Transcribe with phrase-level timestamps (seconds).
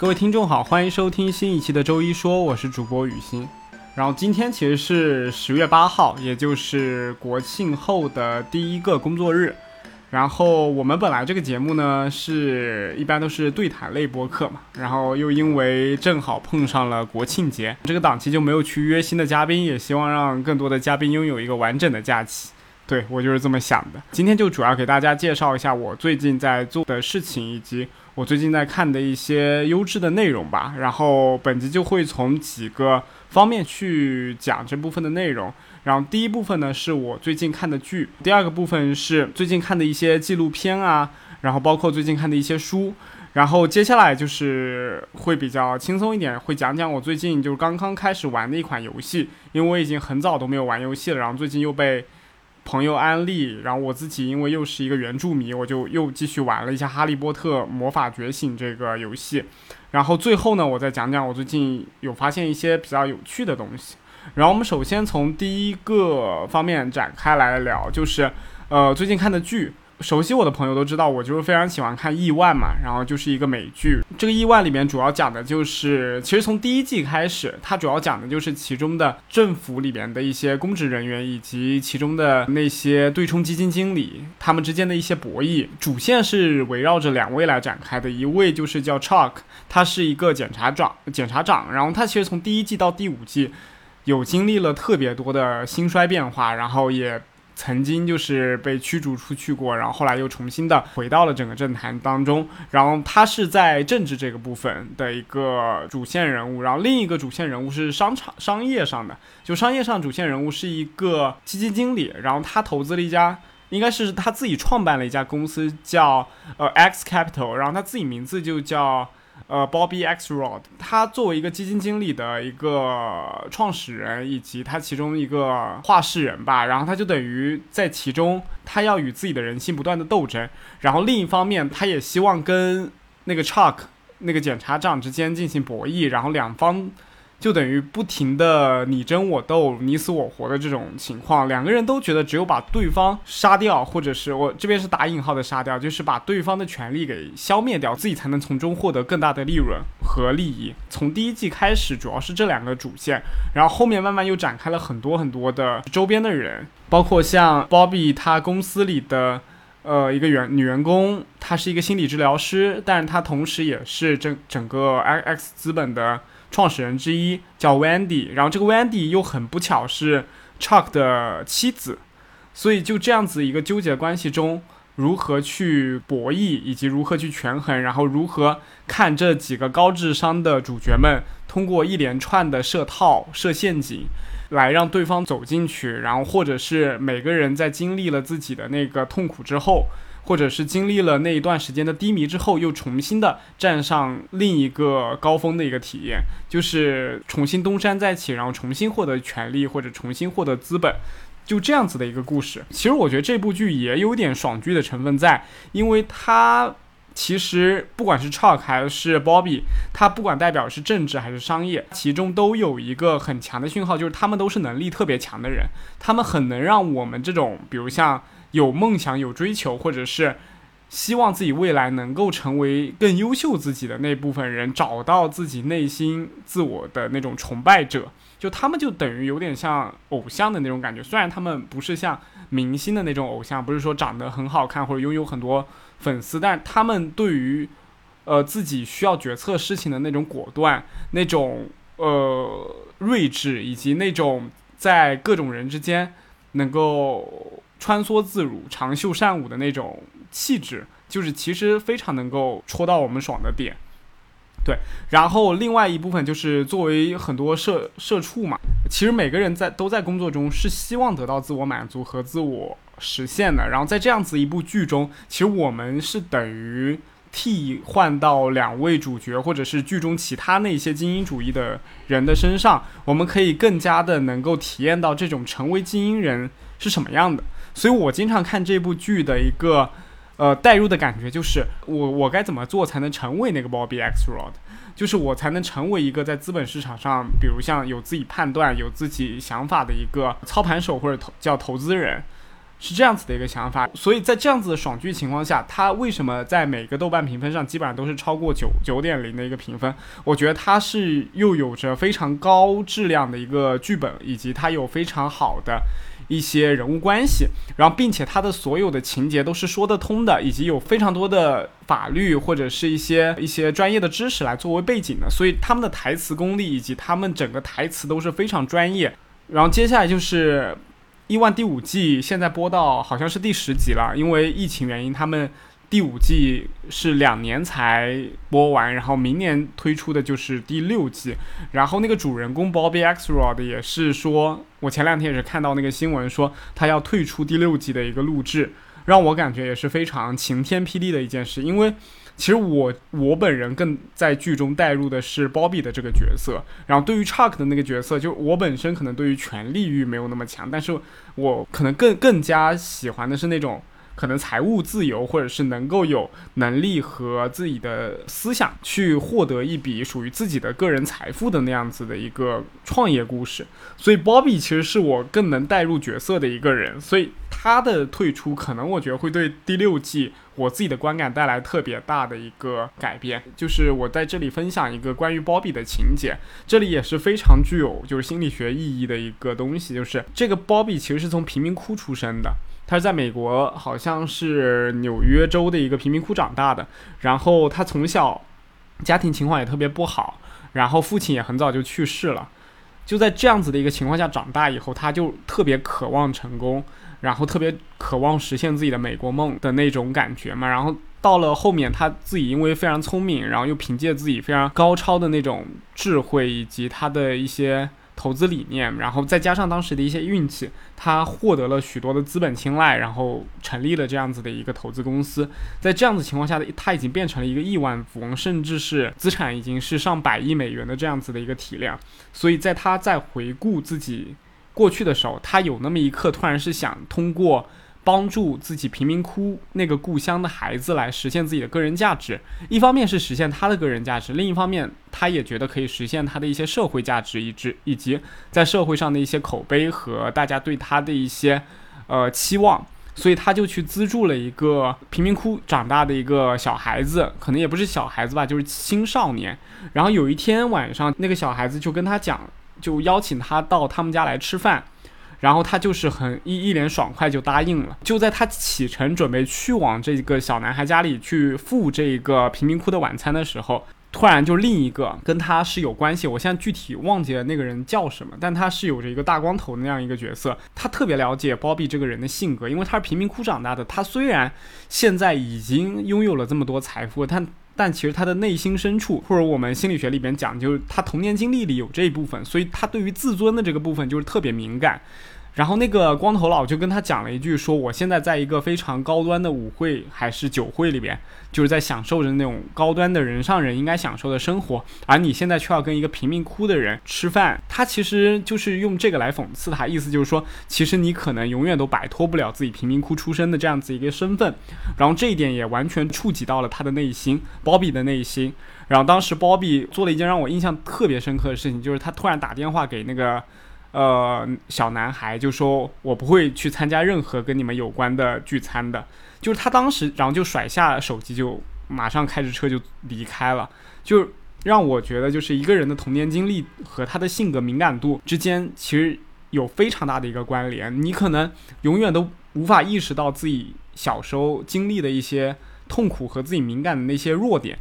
[0.00, 3.46] 各位听众好，欢迎收听新一期的周一说，我是主播雨欣。
[3.94, 9.54] 然后今天其实是十月八号，也就是国庆后的第一个工作日。
[10.08, 22.52] 然后我们本来这个节目呢是一般都是对谈类播客嘛，然后又因为正好碰上了国庆节，这个档期就没有去约新的嘉宾，也希望让更多的嘉宾拥有一个完整的假期。
[22.86, 24.02] 对我就是这么想的。
[24.10, 27.86] 今天就主要给大家介绍一下我最近在做的事情，以及
[28.20, 30.74] 我最近在看的一些优质的内容吧。
[30.78, 35.50] 然后本集就会从几个方面去讲这部分的内容。
[35.84, 42.92] 然后第一部分呢是我最近看的剧，第二个部分是最近看的一些纪录片啊，然后包括最近看的一些书。
[43.32, 52.04] 然后接下来就是会比较轻松一点，会讲讲我最近就是刚刚开始玩的一款游戏，因为我已经很早都没有玩游戏了，然后最近又被。
[52.70, 59.44] 朋友安利，然后我自己因为又是一个原著迷，我就又继续玩了一下《哈利波特魔法觉醒》这个游戏。
[59.90, 63.96] 然后最后呢，我再讲讲我最近有发现一些比较有趣的东西。
[64.36, 68.30] 然后我们首先从第一个方面展开来聊，就是
[68.68, 69.72] 呃最近看的剧。
[70.00, 74.00] 熟悉我的朋友都知道，我就是非常喜欢看《亿万》嘛，然后就是一个美剧。
[74.16, 85.68] 这个《亿万》里面主要讲的就是，其实从第一季开始，它主要讲的就是其中的政府里面的一些公职人员以及其中的那些对冲基金经理他们之间的一些博弈。
[85.78, 89.32] 主线是围绕着两位来展开的，一位就是叫 Chuck，
[89.68, 93.52] 他是一个检察长，检察长，然后他其实从第一季到第五季，
[94.04, 97.20] 有经历了特别多的兴衰变化，然后也。
[97.62, 102.48] 曾经就是被驱逐出去过，然后后来又重新的回到了整个政坛当中。
[102.70, 119.06] 然后他是在政治这个部分的一个主线人物，然后另一个主线人物是商场商业上的，就商业上主线人物是一个基金经理，然后他投资了一家，应该是他自己创办了一家公司叫呃 X Capital，然后他自己名字就叫。
[119.50, 132.88] 呃，Bobby Xrod，他作为一个基金经理的一个创始人，以及他其中一个话事人吧，然后他就等于在其中，他要与自己的人性不断的斗争，然后另一方面，他也希望跟
[133.24, 133.74] 那个 Chuck
[134.18, 136.88] 那个检察长之间进行博弈，然后两方。
[137.40, 150.74] 就等于不停的你争我斗、你死我活的这种情况，两个人都觉得只有把对方杀掉，或者是我这边是打引号的杀掉，就是把对方的权利给消灭掉，自己才能从中获得更大的利润和利益。
[150.90, 153.22] 从第一季开始，主要是这两个主线，
[153.54, 159.40] 然后后面慢慢又展开了很多很多的周边的人，包括像 Bobby 他公司里的
[159.82, 166.20] 呃一个员女员工，她是一个心理治疗师，但是她同时也是整整个 X 资本的。
[166.50, 170.24] 创始人之一叫 Wendy，然后这个 Wendy 又很不巧是
[170.58, 171.98] Chuck 的妻子，
[172.52, 174.62] 所以就这样子一个纠结关系中，
[174.96, 184.06] 如何去博弈，以及如何去权衡，然后如何看这几个高智商的主角们通过一连串的设套、设陷阱，
[184.48, 189.86] 来让对方走进去，然后或者是每个人在经历了自己的那个痛苦之后。
[190.24, 200.94] 或者是经历了那一段时间的低迷之后，又重新的站上另一个高峰的一个体验，就是重新东山再起，然后重新获得权利或者重新获得资本，
[201.44, 202.64] 就这样子的一个故事。
[202.70, 206.72] 其实我觉得这部剧也有点爽剧的成分在，因为它
[207.12, 215.66] 其实不管是 Chuck 还是 Bobby，它不管代表是政治还是商业，其中都有一个很强的讯号，就是他们都是能力特别强的人，
[215.98, 218.22] 他们很能让我们这种，比如像。
[218.52, 220.36] 有梦想、有追求，或者是
[220.88, 231.00] 希望自己未来能够成为更优秀自己的那部分人，找到自己内心自我的那种崇拜者，就他们就等于有点像偶像的那种感觉。
[231.00, 235.64] 虽然他们不是像明星的那种偶像，不是说长得很好看或者拥有很多
[236.00, 237.68] 粉丝，但他们对于
[238.24, 241.68] 呃自己需要决策事情的那种果断、那种
[241.98, 246.12] 呃睿智，以及那种在各种人之间
[246.52, 247.59] 能够。
[247.80, 250.00] 穿梭自如、长袖善舞的那种
[250.30, 253.74] 气质，就是其实非常能够戳到我们爽的点。
[254.62, 254.76] 对，
[255.08, 258.58] 然后另外一部分就是作为很多社社畜嘛，
[258.90, 263.70] 其实每个人在都在工作中是希望得到自我满足和自我实现的。
[263.70, 267.00] 然后在这样子一部剧中，其实我们是等于
[267.32, 277.42] 替换到两位主角或者是剧中其他那些精英主义的人的身上，我们可以更加的能够体验到这种成为精英人是什么样的。
[277.80, 279.88] 所以我经常看这部剧的一个，
[280.36, 284.52] 呃，代入的感觉就是，我我该怎么做才能成为那个 Bobby Xrod，
[284.94, 292.22] 就是我才能成为一个在资本市场上，比如像有自己判断、有自己想法的一个操盘手或者投叫投资人，
[292.78, 293.88] 是这样子的一个想法。
[293.94, 299.94] 所以在这样子的爽剧情况下，它为什么在每个豆瓣评分上基本上都是超过九九点零的一个评分？
[300.24, 305.80] 我觉得它是又有着非常高质量的一个剧本，以及它有非常好的。
[306.30, 319.12] 一些人物关系，然后并且他的所有的情节都是说得通的，以及有非常多的法律或者是一些一些专业的知识来作为背景的，所以他们的台词功力以及他们整个台词都是非常专业。
[319.48, 320.74] 然后接下来就是
[321.26, 325.50] 《亿万》第五季，现在播到好像是第十集了，因为疫情原因，他们。
[325.90, 331.34] 第五季是两年才播完，然后明年推出的就是第六季。
[331.72, 338.72] 然后那个主人公 Bobby x r o d 也是说，我前两天也是看到那个新闻说他要退出第六季的一个录制，
[339.06, 341.60] 让我感觉也是非常晴天霹雳的一件事。
[341.60, 341.92] 因为
[342.36, 350.96] 其实我我本人更在剧中带入的是 Bobby 的这个角色，然后对于 Chuck 的那个角色，就我本身可能对于权力欲没有那么强，但是
[351.34, 353.82] 我可能更更加喜欢的是那种。
[354.20, 373.42] 可能财务自由，或者是能够有能力和自己的思想去获得一笔属于自己的个人财富的那样子的一个创业故事，所以 Bobby 其实是我更能带入角色的一个人，所以他的退出可能我觉得会对第六季我自己的观感带来特别大的一个改变。
[373.56, 376.36] 就是我在这里分享一个关于 Bobby 的情节，
[376.66, 382.54] 这里也是非常具有就是心理学意义的一个东西，就是这个 Bobby 其实是从贫民窟出生的。
[382.90, 386.84] 他是在美国，好像是纽约州的一个贫民窟长大的。
[387.20, 388.42] 然后他从小
[389.04, 390.40] 家庭情况也特别不好，
[390.72, 392.48] 然后父亲也很早就去世了。
[393.06, 396.82] 就在这样子的一个情况下长大以后，他就特别渴望成功，
[397.20, 400.66] 然后特别渴望实现自己的美国梦的那种感觉嘛。
[400.66, 405.64] 然后到了后面，他自己因为非常聪明，然后又凭借自己非常高超的那种
[405.94, 407.88] 智慧以及他的一些。
[408.20, 415.48] 投资理念，然后再加上当时的一些运气，他获得了许多的资本青睐，然后成立了这样子的一个投资公司。
[415.80, 421.98] 在这样子情况下的，他已经变成了一个亿万富翁，甚至是资产已经是上百亿美元的这样子的一个体量。
[422.30, 424.36] 所以在他在回顾自己
[424.74, 427.66] 过去的时候，他有那么一刻突然是想通过。
[428.10, 438.18] 帮助自己贫民窟那个故乡的孩子来实现自己的个人价值，一方面是实现他的个人价值，另一方面他也觉得可以实现他的一些社会价值，以及以及
[438.50, 441.62] 在社会上的一些口碑和大家对他的一些
[442.08, 442.84] 呃期望，
[443.14, 449.56] 所以他就去资助了一个贫民窟长大的一个小孩子，可能也不是小孩子吧，就是青少年。
[449.92, 452.40] 然后有一天晚上，那个小孩子就跟他讲，
[452.80, 454.82] 就邀请他到他们家来吃饭。
[455.40, 457.98] 然后他就是很一一脸爽快就答应了。
[458.02, 470.56] 就在他启程准备去往这个小男孩家里去付这个贫民窟的晚餐的时候，突然就另一个跟他是有关系，我现在具体忘记了那个人叫什么，但他是有着一个大光头那样一个角色。
[470.74, 473.84] 他特别了解包庇这个人的性格，因为他是贫民窟长大的。
[473.84, 474.50] 他虽然
[474.88, 477.46] 现在已经拥有了这么多财富，但
[477.76, 485.00] 但其实他的内心深处，或者我们心理学里边讲，就是他童年经历里有这一部分，所以他对于自尊的这个部分就是特别敏感。
[485.54, 491.18] 然后那个光头佬就跟他讲了一句，说我现在在一个非常高端的舞会还是酒会里边，
[491.50, 497.60] 就是在享受着那种高端的人上人应该享受的生活，而你现在却要跟一个贫民窟的人吃饭。
[497.68, 504.54] 他其实就是用这个来讽刺他，意思就是说，其实你可能永远都摆脱不了自己贫民窟出身的这样子一个身份。
[504.96, 508.54] 然后这一点也完全触及到了他的内心，鲍比的内心。
[508.86, 513.42] 然后当时鲍比做了一件让我印象特别深刻的事情，就是他突然打电话给那个。
[513.92, 519.04] 呃，小男孩就说：“我不会去参加任何跟你们有关的聚餐的。”
[519.40, 523.68] 就是他当时，然后就甩下手机，就马上开着车就离开了。
[524.04, 524.28] 就
[524.64, 529.18] 让我觉得，就是一个人的童年经历和他的性格敏感度之间，其实
[529.50, 531.02] 有非常大的一个关联。
[531.02, 531.50] 你可能
[531.82, 535.56] 永远都无法意识到自己小时候经历的一些
[535.88, 537.78] 痛苦和自己敏感的那些弱点。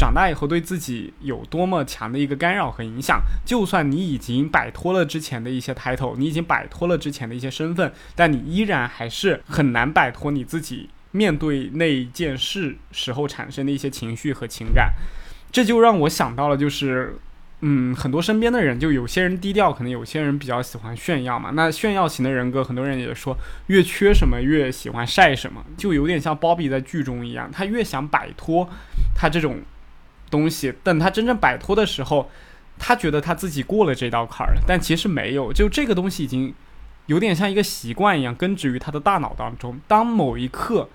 [0.00, 3.20] 长大以后对自己有多么强的一个干扰和影响？
[3.44, 14.94] 就算你已经摆脱了之前的一些 title，你已经摆脱了之前的一些身份，但你依然还是很难摆脱你自己面对那一件事时候产生的一些情绪和情感。
[15.52, 17.16] 这就让我想到了，就是，
[17.60, 21.50] 嗯，很多身边的人，就有些人低调，可能有些人比较喜欢炫耀嘛。
[21.52, 28.66] 那炫耀型的人格，很多人也说，越缺什么越喜欢晒什么，就有点像鲍比在剧中一样，他越想摆脱
[29.14, 29.60] 他这种。
[30.30, 32.30] 东西，等他真正摆脱的时候，
[32.78, 35.52] 他觉得他自己过了这道坎儿了，但其实没有。
[35.52, 36.54] 就这个东西已经
[37.06, 39.80] 有点像一个习惯一样，根植于他的大脑当中。
[39.88, 40.88] 当某一刻，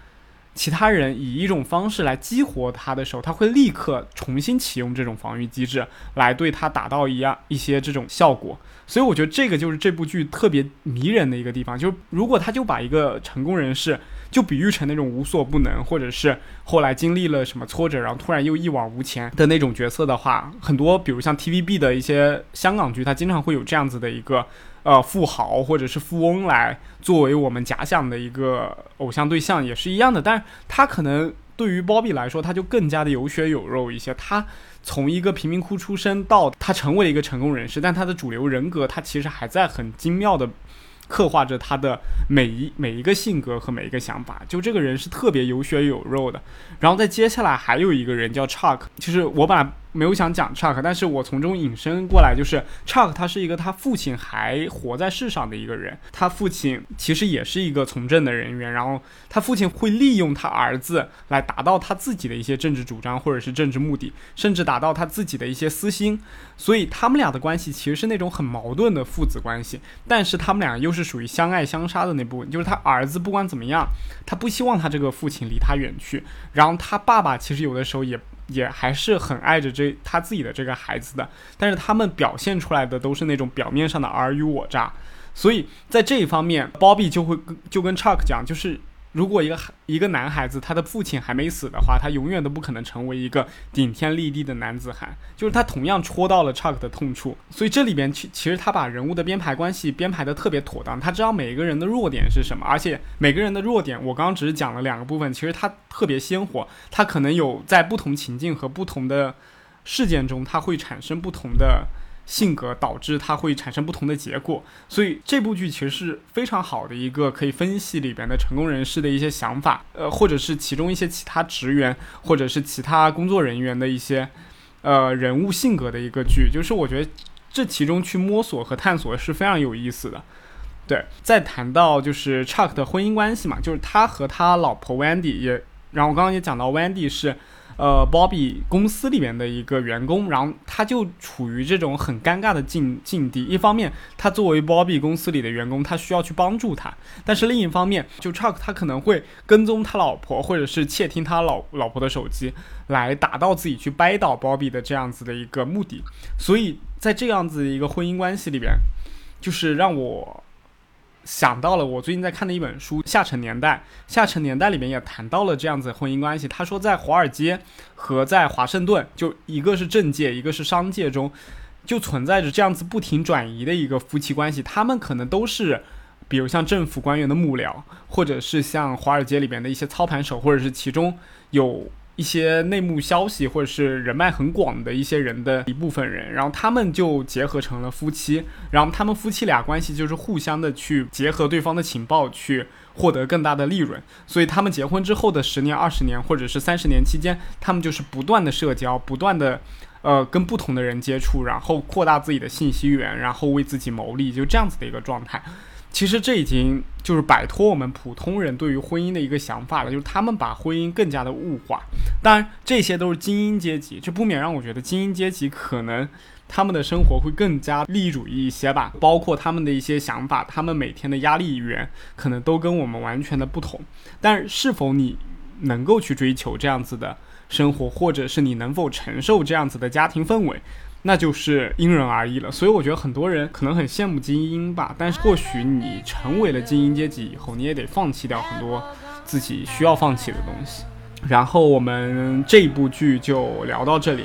[0.54, 8.58] 其他人以一种方式来激活他的时候，他会立刻重新启用这种防御机制，来对他达到一样一些这种效果。
[8.88, 14.00] 所以我觉得这个就是这部剧特别迷人的一个地方，就是如果他就把一个成功人士
[14.36, 24.46] 就比喻成那种无所不能，或者是后来经历了什么挫折，然后突然又一往无前的那种角色的话，很多比如像 TVB 的一些香港剧，它经常会有这样子的一个
[24.84, 30.22] 呃富豪或者是富翁来作为我们假想的一个偶像对象，也是一样的。
[30.22, 34.46] 但是他可能对于 Bobby 来说，他就更加的有血有肉一些，他。
[34.88, 40.48] 从一个贫民窟出身到他成为一个成功人士，但他的主流人格他其实还在很精妙的
[41.08, 44.42] 刻画着他的每一每一个性格和每一个想法。
[44.48, 46.42] 就这个人是特别有血有肉的。
[46.80, 49.74] 然后在接下来还有一个人叫 Chuck，就是我把。
[49.96, 66.22] 没有想讲 Chuck，但是我从中引申过来，就是 Chuck 他是一个他父亲还活在世上的一个人，他父亲其实也是一个从政的人员，然后他父亲会利用他儿子来达到他自己的一些政治主张或者是政治目的，甚至达到他自己的一些私心，
[66.58, 73.88] 所以他们俩的关系其实是那种很矛盾的父子关系，但是他们俩又是属于相爱相杀的那部分，就是他儿子不管怎么样，
[74.26, 78.20] 他不希望他这个父亲离他远去，然后他爸爸其实有的时候也。
[78.48, 84.92] 也还是很爱着这他自己的这个孩子的，但是他们表现出来的都是那种表面上的尔虞我诈，
[85.34, 88.80] 所以在这一方面，Bobby 就会跟就跟 Chuck 讲，就是。
[89.16, 95.16] 如果一个孩一个男孩子他的父亲还没死的话，他永远都不可能成为一个顶天立地的男子汉。
[95.38, 101.00] 就是他同样戳到了 Chuck 的痛处，所以这里边其其实他把人物的编排关系编排的特别妥当。
[101.00, 109.34] 他知道每一个人的弱点是什么，而且每个人的弱点，我刚刚只是讲了两个部分，其实他特别鲜活，他可能有在不同情境和不同的
[109.86, 111.88] 事件中，他会产生不同的。
[112.26, 124.28] 性格导致它会产生不同的结果，所以这部剧其实是非常好的一个可以分析里边的成功人士的一些想法，呃，或者是其中一些其他职员或者是其他工作人员的一些
[124.82, 127.10] 呃人物性格的一个剧，就是我觉得
[127.52, 130.24] 这其中去摸索和探索是非常有意思的。
[130.88, 137.38] 对，再谈到就是 Chuck 的婚姻关系嘛，就是他和他老婆 Wendy 也，然后我刚刚也讲到 Wendy 是。
[137.78, 143.44] 呃，Bobby 公司里面的一个员工，然后他就处于这种很尴尬的境境地。
[143.44, 146.92] 一方面，他作为 Bobby 公司里的员工，他需要去帮助他；
[147.26, 152.54] 但是另一方面，就 Chuck 他可能会跟踪他老婆，或者是窃听他老老婆的手机，
[152.88, 156.02] 来达到自己去掰倒 Bobby 的这样子的一个目的。
[156.38, 158.78] 所以在这样子的一个婚姻关系里边，
[159.42, 160.45] 就是让我。
[161.26, 166.48] 想到了我最近在看的一本书《下沉年代》，《下沉年代》里面也谈到了这样子婚姻关系。
[166.48, 167.60] 他说，在华尔街
[167.96, 171.32] 和在华盛顿，就一个是政界，一个是商界中，
[171.86, 174.64] 就存在着这样子不停转移的一个夫妻关系。
[174.64, 175.82] 他们可能都是，
[176.28, 181.18] 比如像政府官员的幕僚，或者是像华尔街里边的一些操盘手，或者是其中
[181.50, 181.90] 有。
[182.16, 194.02] 一些内幕消息，或者是人脉很广的一些人的一部分人，然后他们就结合成了夫妻，然后他们夫妻俩关系就是互相的去结合对方的情报，去获得更大的利润。
[194.26, 199.60] 所以他们结婚之后的十年、二十年，或者是三十年期间，他们就是不断的社交，不断的
[200.02, 205.44] 呃跟不同的人接触，然后扩大自己的信息源，然后为自己谋利，就这样子的一个状态。
[205.96, 211.82] 其实这已经就是摆脱我们普通人对于婚姻的一个想法了，就是他们把婚姻更加的物化。
[212.22, 216.06] 当然，这些都是精英阶级，这不免让我觉得精英阶级可能
[216.50, 218.92] 他们的生活会更加利益主义一些吧。
[219.00, 223.80] 包括他们的一些想法，他们每天的压力源可能都跟我们完全的不同。
[224.20, 225.18] 但是，是否你
[225.62, 227.16] 能够去追求这样子的
[227.48, 230.62] 生活，或者是你能否承受这样子的家庭氛围？
[231.08, 238.84] 那就是因人而异了，所以我觉得很多人可能很羡慕精英吧，但是或许你成为了精英阶级以后，你也得放弃掉很多
[239.24, 240.84] 自己需要放弃的东西。
[241.30, 244.24] 然后我们这部剧就聊到这里。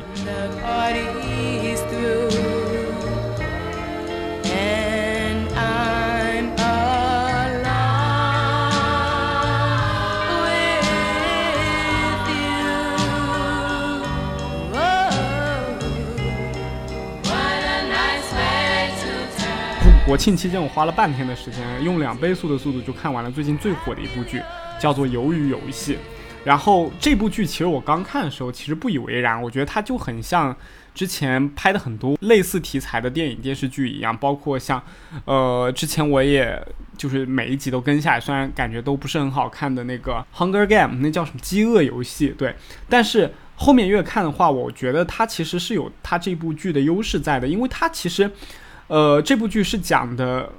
[20.11, 24.43] 国庆期间，我花了半天的时间，用两倍速的速度就看完了最近最火的一部剧，
[24.77, 25.95] 叫做《鱿鱼游戏》。
[26.43, 30.53] 然后这部剧其实我刚看的时候，其实不以为然，我觉得它就很像
[30.93, 34.83] 之前拍的很多类似题材的电影电视剧一样，包括像，
[35.27, 36.61] 呃，之前我也
[36.99, 42.31] 就是每一集都跟下来，虽然感觉都不是很好看的那个《Hunger Game》，那叫什么《饥饿游戏》？
[42.37, 42.57] 对，
[42.89, 48.29] 但是后面越看的话，我觉得它其实是有它这部剧的优势在的，因为它其实。
[48.91, 50.51] 呃，这部剧是讲的，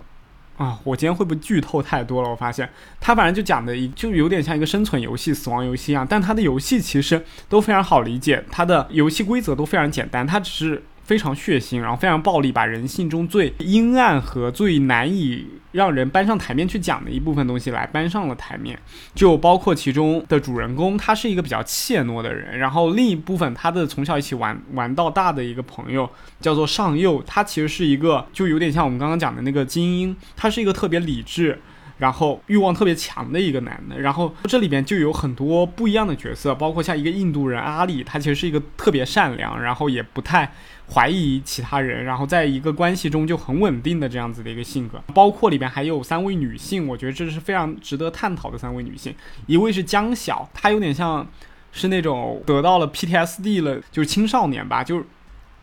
[0.58, 2.30] 啊，我今天会不会剧透太多了？
[2.30, 2.70] 我发现
[3.02, 10.84] 它反正就讲的就有点像一个生存游戏、死亡游戏一样，但它的游戏其实都非常好理解，它的游戏规则都非常简单，它只是。
[11.04, 18.78] 非常血腥，然后非常暴力，把人性中最阴暗和最难以让人搬上台面去讲的一部分东西来搬上了台面，
[19.16, 26.10] 就包括其中的主人公，他是一个比较怯懦的人，然后另一部分他的从小一起玩玩到大的一个朋友
[26.40, 31.60] 叫做上佑，他其实是一个就有点像我们刚刚讲的那个精英，他是一个特别理智。
[31.98, 40.52] 然后欲望特别强的一个男的，然后这里边就有很多不一样的角色，包括像一个印度人阿里，他其实是一个特别善良，然后也不太
[40.94, 45.02] 怀疑其他人，然后在一个关系中就很稳定的这样子的一个性格。
[45.14, 49.16] 包括里边还有三位女性，我觉得这是非常值得探讨的三位女性。
[49.48, 51.26] 一位是江晓，她有点像
[51.72, 55.06] 是那种得到了 PTSD 了，就是青少年吧，就是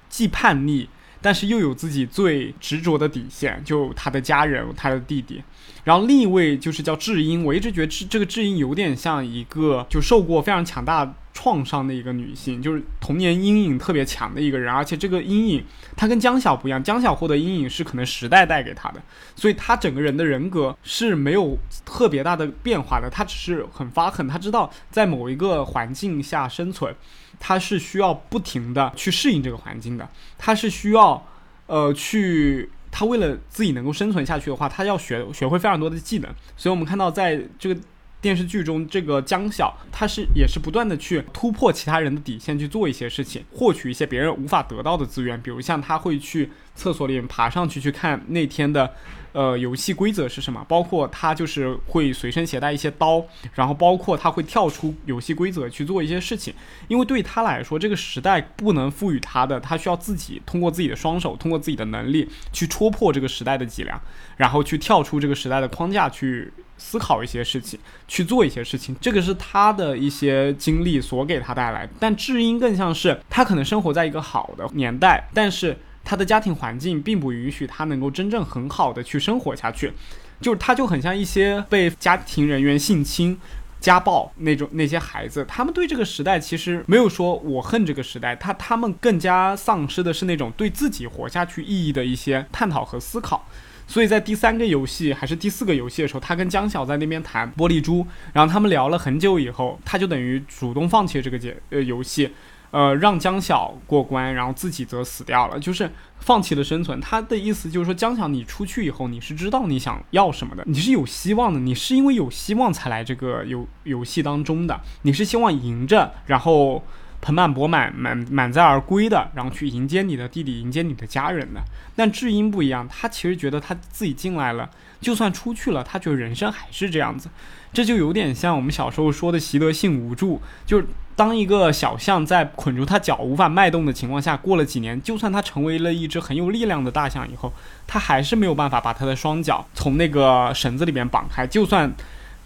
[0.09, 0.89] 既叛逆。
[1.21, 5.43] 但是又有自己最执着的底线，就他的家人，他的弟弟。
[5.85, 14.73] 然后另一位就是叫智英，我一直觉得智这个智英有点像一个就受过非常强大创伤的一个女性，就是童年阴影特别强的一个人。
[14.75, 15.65] 而且这个阴影，
[15.97, 19.01] 她跟江晓不一样，江晓获得阴影是可能时代带给她的，
[19.37, 26.95] 所以她整个人的人格是没有特别大的变化的，她只是很发狠，她知道在某一个环境下生存。
[27.41, 31.25] 她是需要不停的去适应这个环境的，她是需要，
[31.67, 36.28] 呃，去他为了自己能够生存下去的话，他要学学会非常多的技能。
[36.57, 37.81] 所以我们看到在这个
[38.21, 48.95] 电视剧中，这个江晓他是也是不断的去突破其他人的底线去做一些事情，获取一些别人无法得到的资源，比如像他会去厕所里面爬上去去看那天的。
[49.33, 50.65] 呃，游戏规则是什么？
[50.67, 53.23] 包括他就是会随身携带一些刀，
[53.53, 56.53] 然后包括他会跳出游戏规则去做一些事情。
[56.89, 64.01] 因为对他来说，这个时代不能赋予他的，他需要自己通过自己的双手，通过自己的能力去戳破这个时代的脊梁，
[64.39, 68.97] 然后去跳出这个时代的框架，去思考一些事情，去做一些事情。
[69.01, 71.87] 这个是他的一些经历所给他带来。
[72.01, 75.77] 但智英更像是他可能生活在一个好的年代，但是。
[76.05, 79.93] 他的家庭环境并不允许他能够真正很好的去生活下去，
[80.41, 83.38] 就是他就很像一些被家庭人员性侵、
[83.79, 93.47] 家暴那种那些孩子，他们对这个时代其实没有说我恨这个时代，他他们更加丧失的是那种对自己活下去意义的一些探讨和思考。
[93.88, 102.31] 所以在第三个游戏还是第四个游戏的时候，他跟江晓在那边谈玻璃珠，然后他们聊了很久以后，他就等于主动放弃了这个节呃游戏。
[102.70, 107.01] 呃，让江晓过关，然后自己则死掉了，就是放弃了生存。
[107.01, 116.85] 他的意思就是说，江晓，你出去以后，你是知道你想要什么的，你是有希望的，你是因为有希望才来这个游游戏当中的，你是希望赢着，然后
[117.20, 121.61] 盆满钵满、满满载而归的，然后去迎接你的弟弟，迎接你的家人的。
[121.94, 124.68] 但智英不一样，他其实觉得他自己进来了，
[125.00, 127.28] 就算出去了，他觉得人生还是这样子。
[127.72, 130.87] 这就有点像我们小时候说的习得性无助，就是。
[131.18, 137.52] 当一个小象在捆住它脚无法迈动的情况下，过了几年，就算它成为了一只很有力量的大象以后，
[137.88, 141.44] 它还是没有办法把它的双脚从那个绳子里面绑开。
[141.44, 141.92] 就算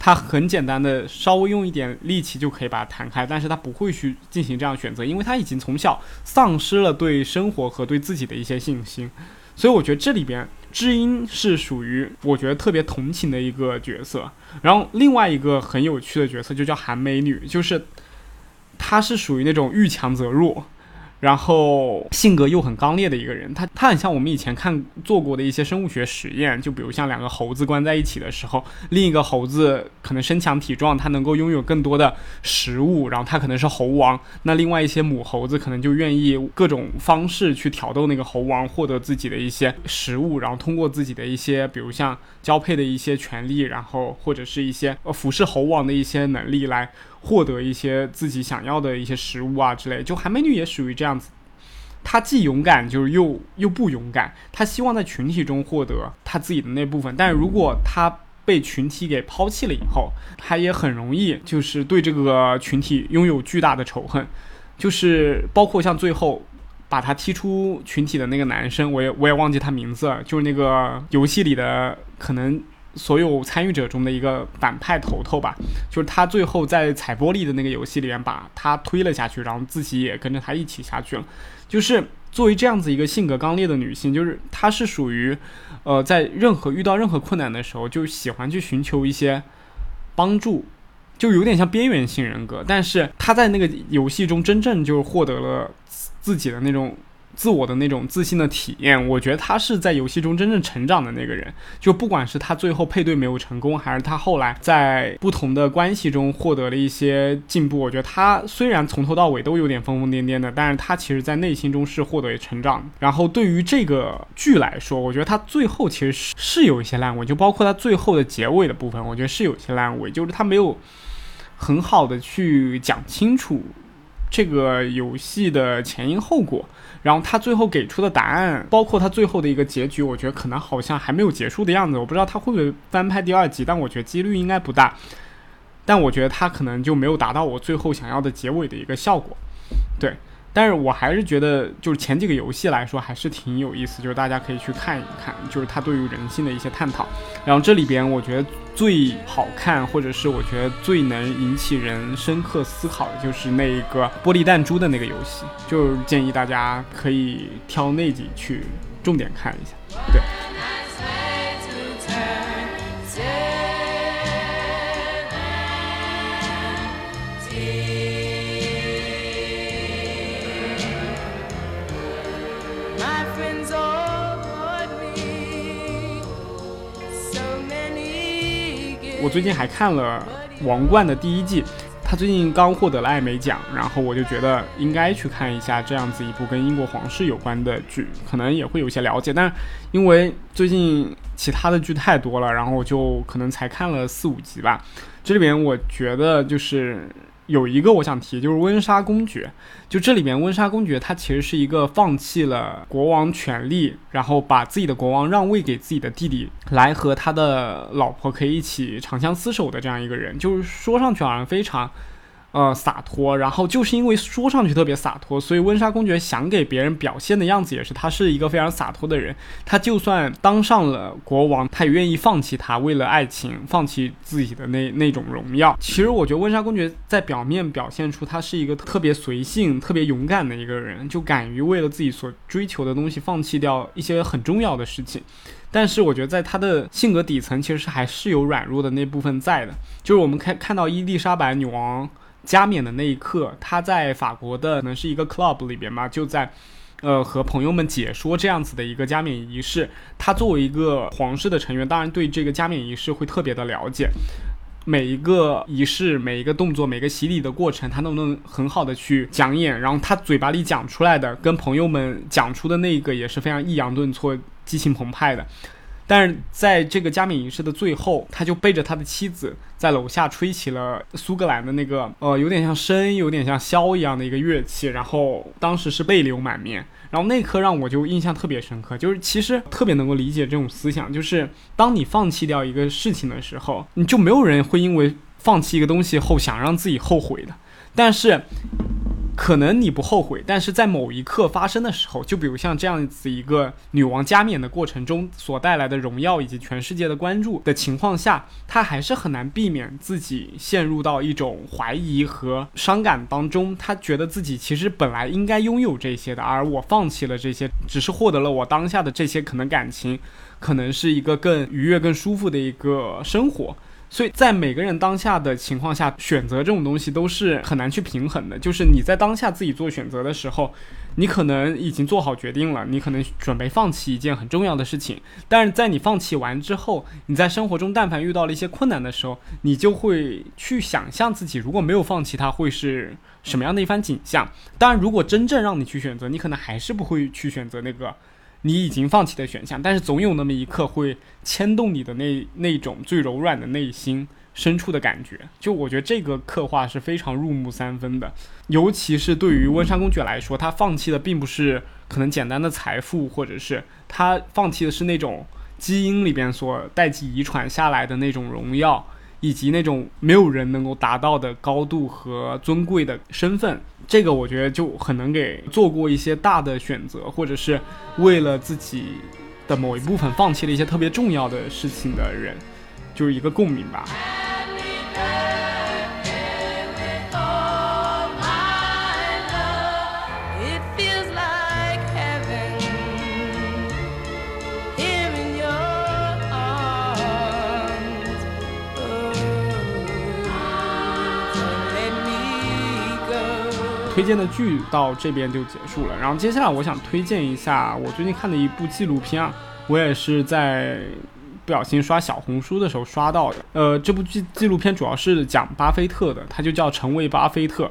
[0.05, 9.09] 它很简单的稍微用一点力气就可以把它弹开，但是他不会去进行这样选择，因为他已经从小丧失了对生活和对自己的一些信心。
[9.55, 14.29] 所以我觉得这里边知音是属于我觉得特别同情的一个角色。
[14.62, 17.87] 然后另外一个很有趣的角色就叫韩美女，就是。
[18.85, 20.67] 她是属于那种遇强则弱，
[21.22, 23.54] 然后性格又很刚烈的一个人。
[23.54, 34.18] 他他很像我们以前看做过的一些生物学实验，就比如像两个猴子关在一起的时候，另一个猴子可能身强体壮，它能够拥有更多的食物，然后它可能是猴王。
[34.42, 46.90] 那另外一些母猴子可能就愿意各种方式去挑逗那个猴王，获得自己的一些食物，然后通过自己的一些，比如像交配的一些权利，然后或者是一些呃俯视猴王的一些能力来。
[47.24, 51.30] 获得一些自己想要的一些食物啊之类，就韩美女也属于这样子，
[52.02, 54.35] 她既勇敢，就是又又不勇敢。
[54.50, 64.26] 她希望在群体中获得她自己的那部分，但如果她被群体给抛弃了以后，她也很容易就是对这个群体拥有巨大的仇恨。
[64.76, 66.44] 就是包括像最后
[66.88, 72.61] 把她踢出群体的那个男生，我也我也忘记他名字，了，就是那个游戏里的可能。
[72.94, 75.57] 所有参与者中的一个反派头头吧，
[75.90, 81.24] 就是他最后在踩玻璃的那个游戏里面把他推了下去，然后自己也跟着他一起下去了。
[81.68, 85.37] 就是作为这样子一个性格刚烈的女性，就是她是属于，
[85.85, 89.42] 呃，在任何遇到任何困难的时候，就喜欢去寻求一些
[90.14, 90.64] 帮助，
[91.16, 92.62] 就有点像边缘性人格。
[92.66, 95.70] 但是她在那个游戏中真正就获得了
[96.20, 96.96] 自己的那种。
[97.35, 101.53] 自我的那种自信的体验，我觉得他是在游戏中真正成长的那个人。
[101.81, 112.88] 就不管是他最后配对没有成功，还是他后来在不同的关系中获得了一些进步，我觉得他虽然从头到尾都有点疯疯癫癫的，但是他其实在内心中是获得成长。
[112.99, 120.79] 然后对于这个剧来说，我觉得他最后其实是是有一些烂尾，就包括他最后的结尾的部分，我觉得是有些烂尾，就是他没有
[121.57, 123.62] 很好的去讲清楚
[124.31, 126.68] 这个游戏的前因后果。
[127.03, 131.99] 然后他最后给出的答案，包括他最后的一个结局，我觉得可能好像还没有结束的样子。
[131.99, 134.95] 我不知道他会不会翻拍第二集，但我觉得几率应该不大。
[135.85, 139.37] 但我觉得他可能就没有达到我最后想要的结尾的一个效果，
[139.99, 140.15] 对。
[140.55, 147.07] 但是我还是觉得，就是前几个游戏来说，还是挺有意思，就是大家可以去看一看，就是它对于人性的一些探讨。
[147.45, 158.62] 然后这里边我觉得最好看，或者是我觉得最能引起人深刻思考的，就是那一个玻璃弹珠的那个游戏，就是建议大家可以挑那集去
[159.03, 159.73] 重点看一下，
[160.12, 160.52] 对。
[179.22, 180.26] 我最近还看了
[180.66, 181.62] 《王冠》的第一季，
[182.02, 189.32] 他最近刚获得了艾美奖，然后我就觉得应该去看一下这样子一部跟英国皇室有关的剧，可能也会有些了解。
[189.32, 189.50] 但
[189.92, 194.85] 因为最近其他的剧太多了，然后我就可能才看了四五集吧。
[195.22, 197.08] 这里边我觉得就是。
[197.53, 199.53] 有一个我想提，就是温莎公爵。
[199.88, 210.38] 就这里面，温莎公爵他其实是一个放弃了国王权利，然后把自己的国王让位给自己的弟弟，来和他的老婆可以一起长相厮守的这样一个人。
[210.38, 211.91] 就是说上去好像非常。
[212.53, 219.35] 呃，洒脱，然后就是因为说上去特别洒脱，所以温莎公爵想给别人表现的样子也是，他是一个非常洒脱的人。
[219.65, 225.75] 他就算当上了国王，他也愿意放弃他，为了爱情放弃自己的那那种荣耀。
[225.81, 235.23] 其实我觉得温莎公爵在表面表现出他是一个特别随性、特别勇敢的一个人，就敢于为了自己所追求的东西放弃掉一些很重要的事情。
[235.71, 239.73] 但是我觉得在他的性格底层，其实还是有软弱的那部分在的。
[240.03, 242.07] 就是我们看看到伊丽莎白女王。
[242.44, 246.52] 加冕的那一刻，他在法国的可能是一个 club 里边嘛，就在，
[247.00, 249.88] 呃，和朋友们解说这样子的一个加冕仪式。
[250.18, 254.11] 他作为一个皇室的成员，当然对这个加冕仪式会特别的了解，
[254.85, 259.81] 每一个仪式、每一个动作、每个洗礼的过程，他都能很好的去讲演。
[259.81, 265.46] 然后他嘴巴里讲出来的，跟朋友们讲出的那个也是非常抑扬顿挫、激情澎湃的。
[266.12, 276.85] 但是在这个加冕仪式的最后，他就背着他的妻子在楼下吹起了苏格兰的那个呃，有点像笙、有点像箫一样的一个乐器，然后当时是泪流满面。
[277.09, 287.55] 然后那刻让我就印象特别深刻，就是其实特别能够理解这种思想，就是当你放弃掉一个事情的时候，你就没有人会因为放弃一个东西后想让自己后悔的，
[287.94, 288.42] 但是。
[289.35, 303.75] 可能你不后悔，但是在某一刻发生的时候，就比如像这样子一个女王加冕的过程中所带来的荣耀以及全世界的关注的情况下，她还是很难避免自己陷入到一种怀疑和伤感当中。
[303.77, 310.18] 她觉得自己其实本来应该拥有这些的，而我放弃了这些，只是获得了我当下的这些可能感情，
[310.61, 313.77] 可能是一个更愉悦、更舒服的一个生活。
[314.12, 318.59] 所以在每个人当下的情况下，选择这种东西都是很难去平衡的。
[318.59, 320.75] 就是你在当下自己做选择的时候，
[321.14, 325.18] 你可能已经做好决定了，你可能准备放弃一件很重要的事情。
[325.48, 334.46] 但是在你放弃完之后，你在生活中但凡遇到了一些困难的时候，你就会去想象自己如果没有放弃它会是什么样的一番景象。
[334.77, 338.14] 当然，如果真正让你去选择，你可能还是不会去选择那个。
[338.62, 345.38] 你已经放弃的选项，但是总有那么一刻会牵动你的那那种最柔软的内心深处的感觉。
[345.59, 348.33] 就我觉得这个刻画是非常入木三分的，
[348.68, 355.44] 尤其是对于温莎公爵来说，他放弃的并不是可能简单的财富，或者是他放弃的是那种
[355.79, 359.05] 基因里边所代际遗传下来的那种荣耀。
[359.42, 367.81] 以及那种没有人能够达到的高度和尊贵的身份，这个我觉得就很能给做过一些大的选择，或者是
[368.18, 369.16] 为了自己
[369.66, 372.57] 的某一部分放弃了一些特别重要的事情的人，
[373.16, 374.05] 就是一个共鸣吧。
[394.12, 396.14] 推荐的剧到这边就结束了。
[396.20, 399.53] 然后接下来我想推荐一下我最近看的一部纪录片啊，
[399.87, 401.01] 我也是在
[401.64, 403.64] 不小心刷小红书的时候刷到的。
[403.72, 407.85] 呃，这部纪纪录片主要是讲巴菲特的，它就叫《成为巴菲特》。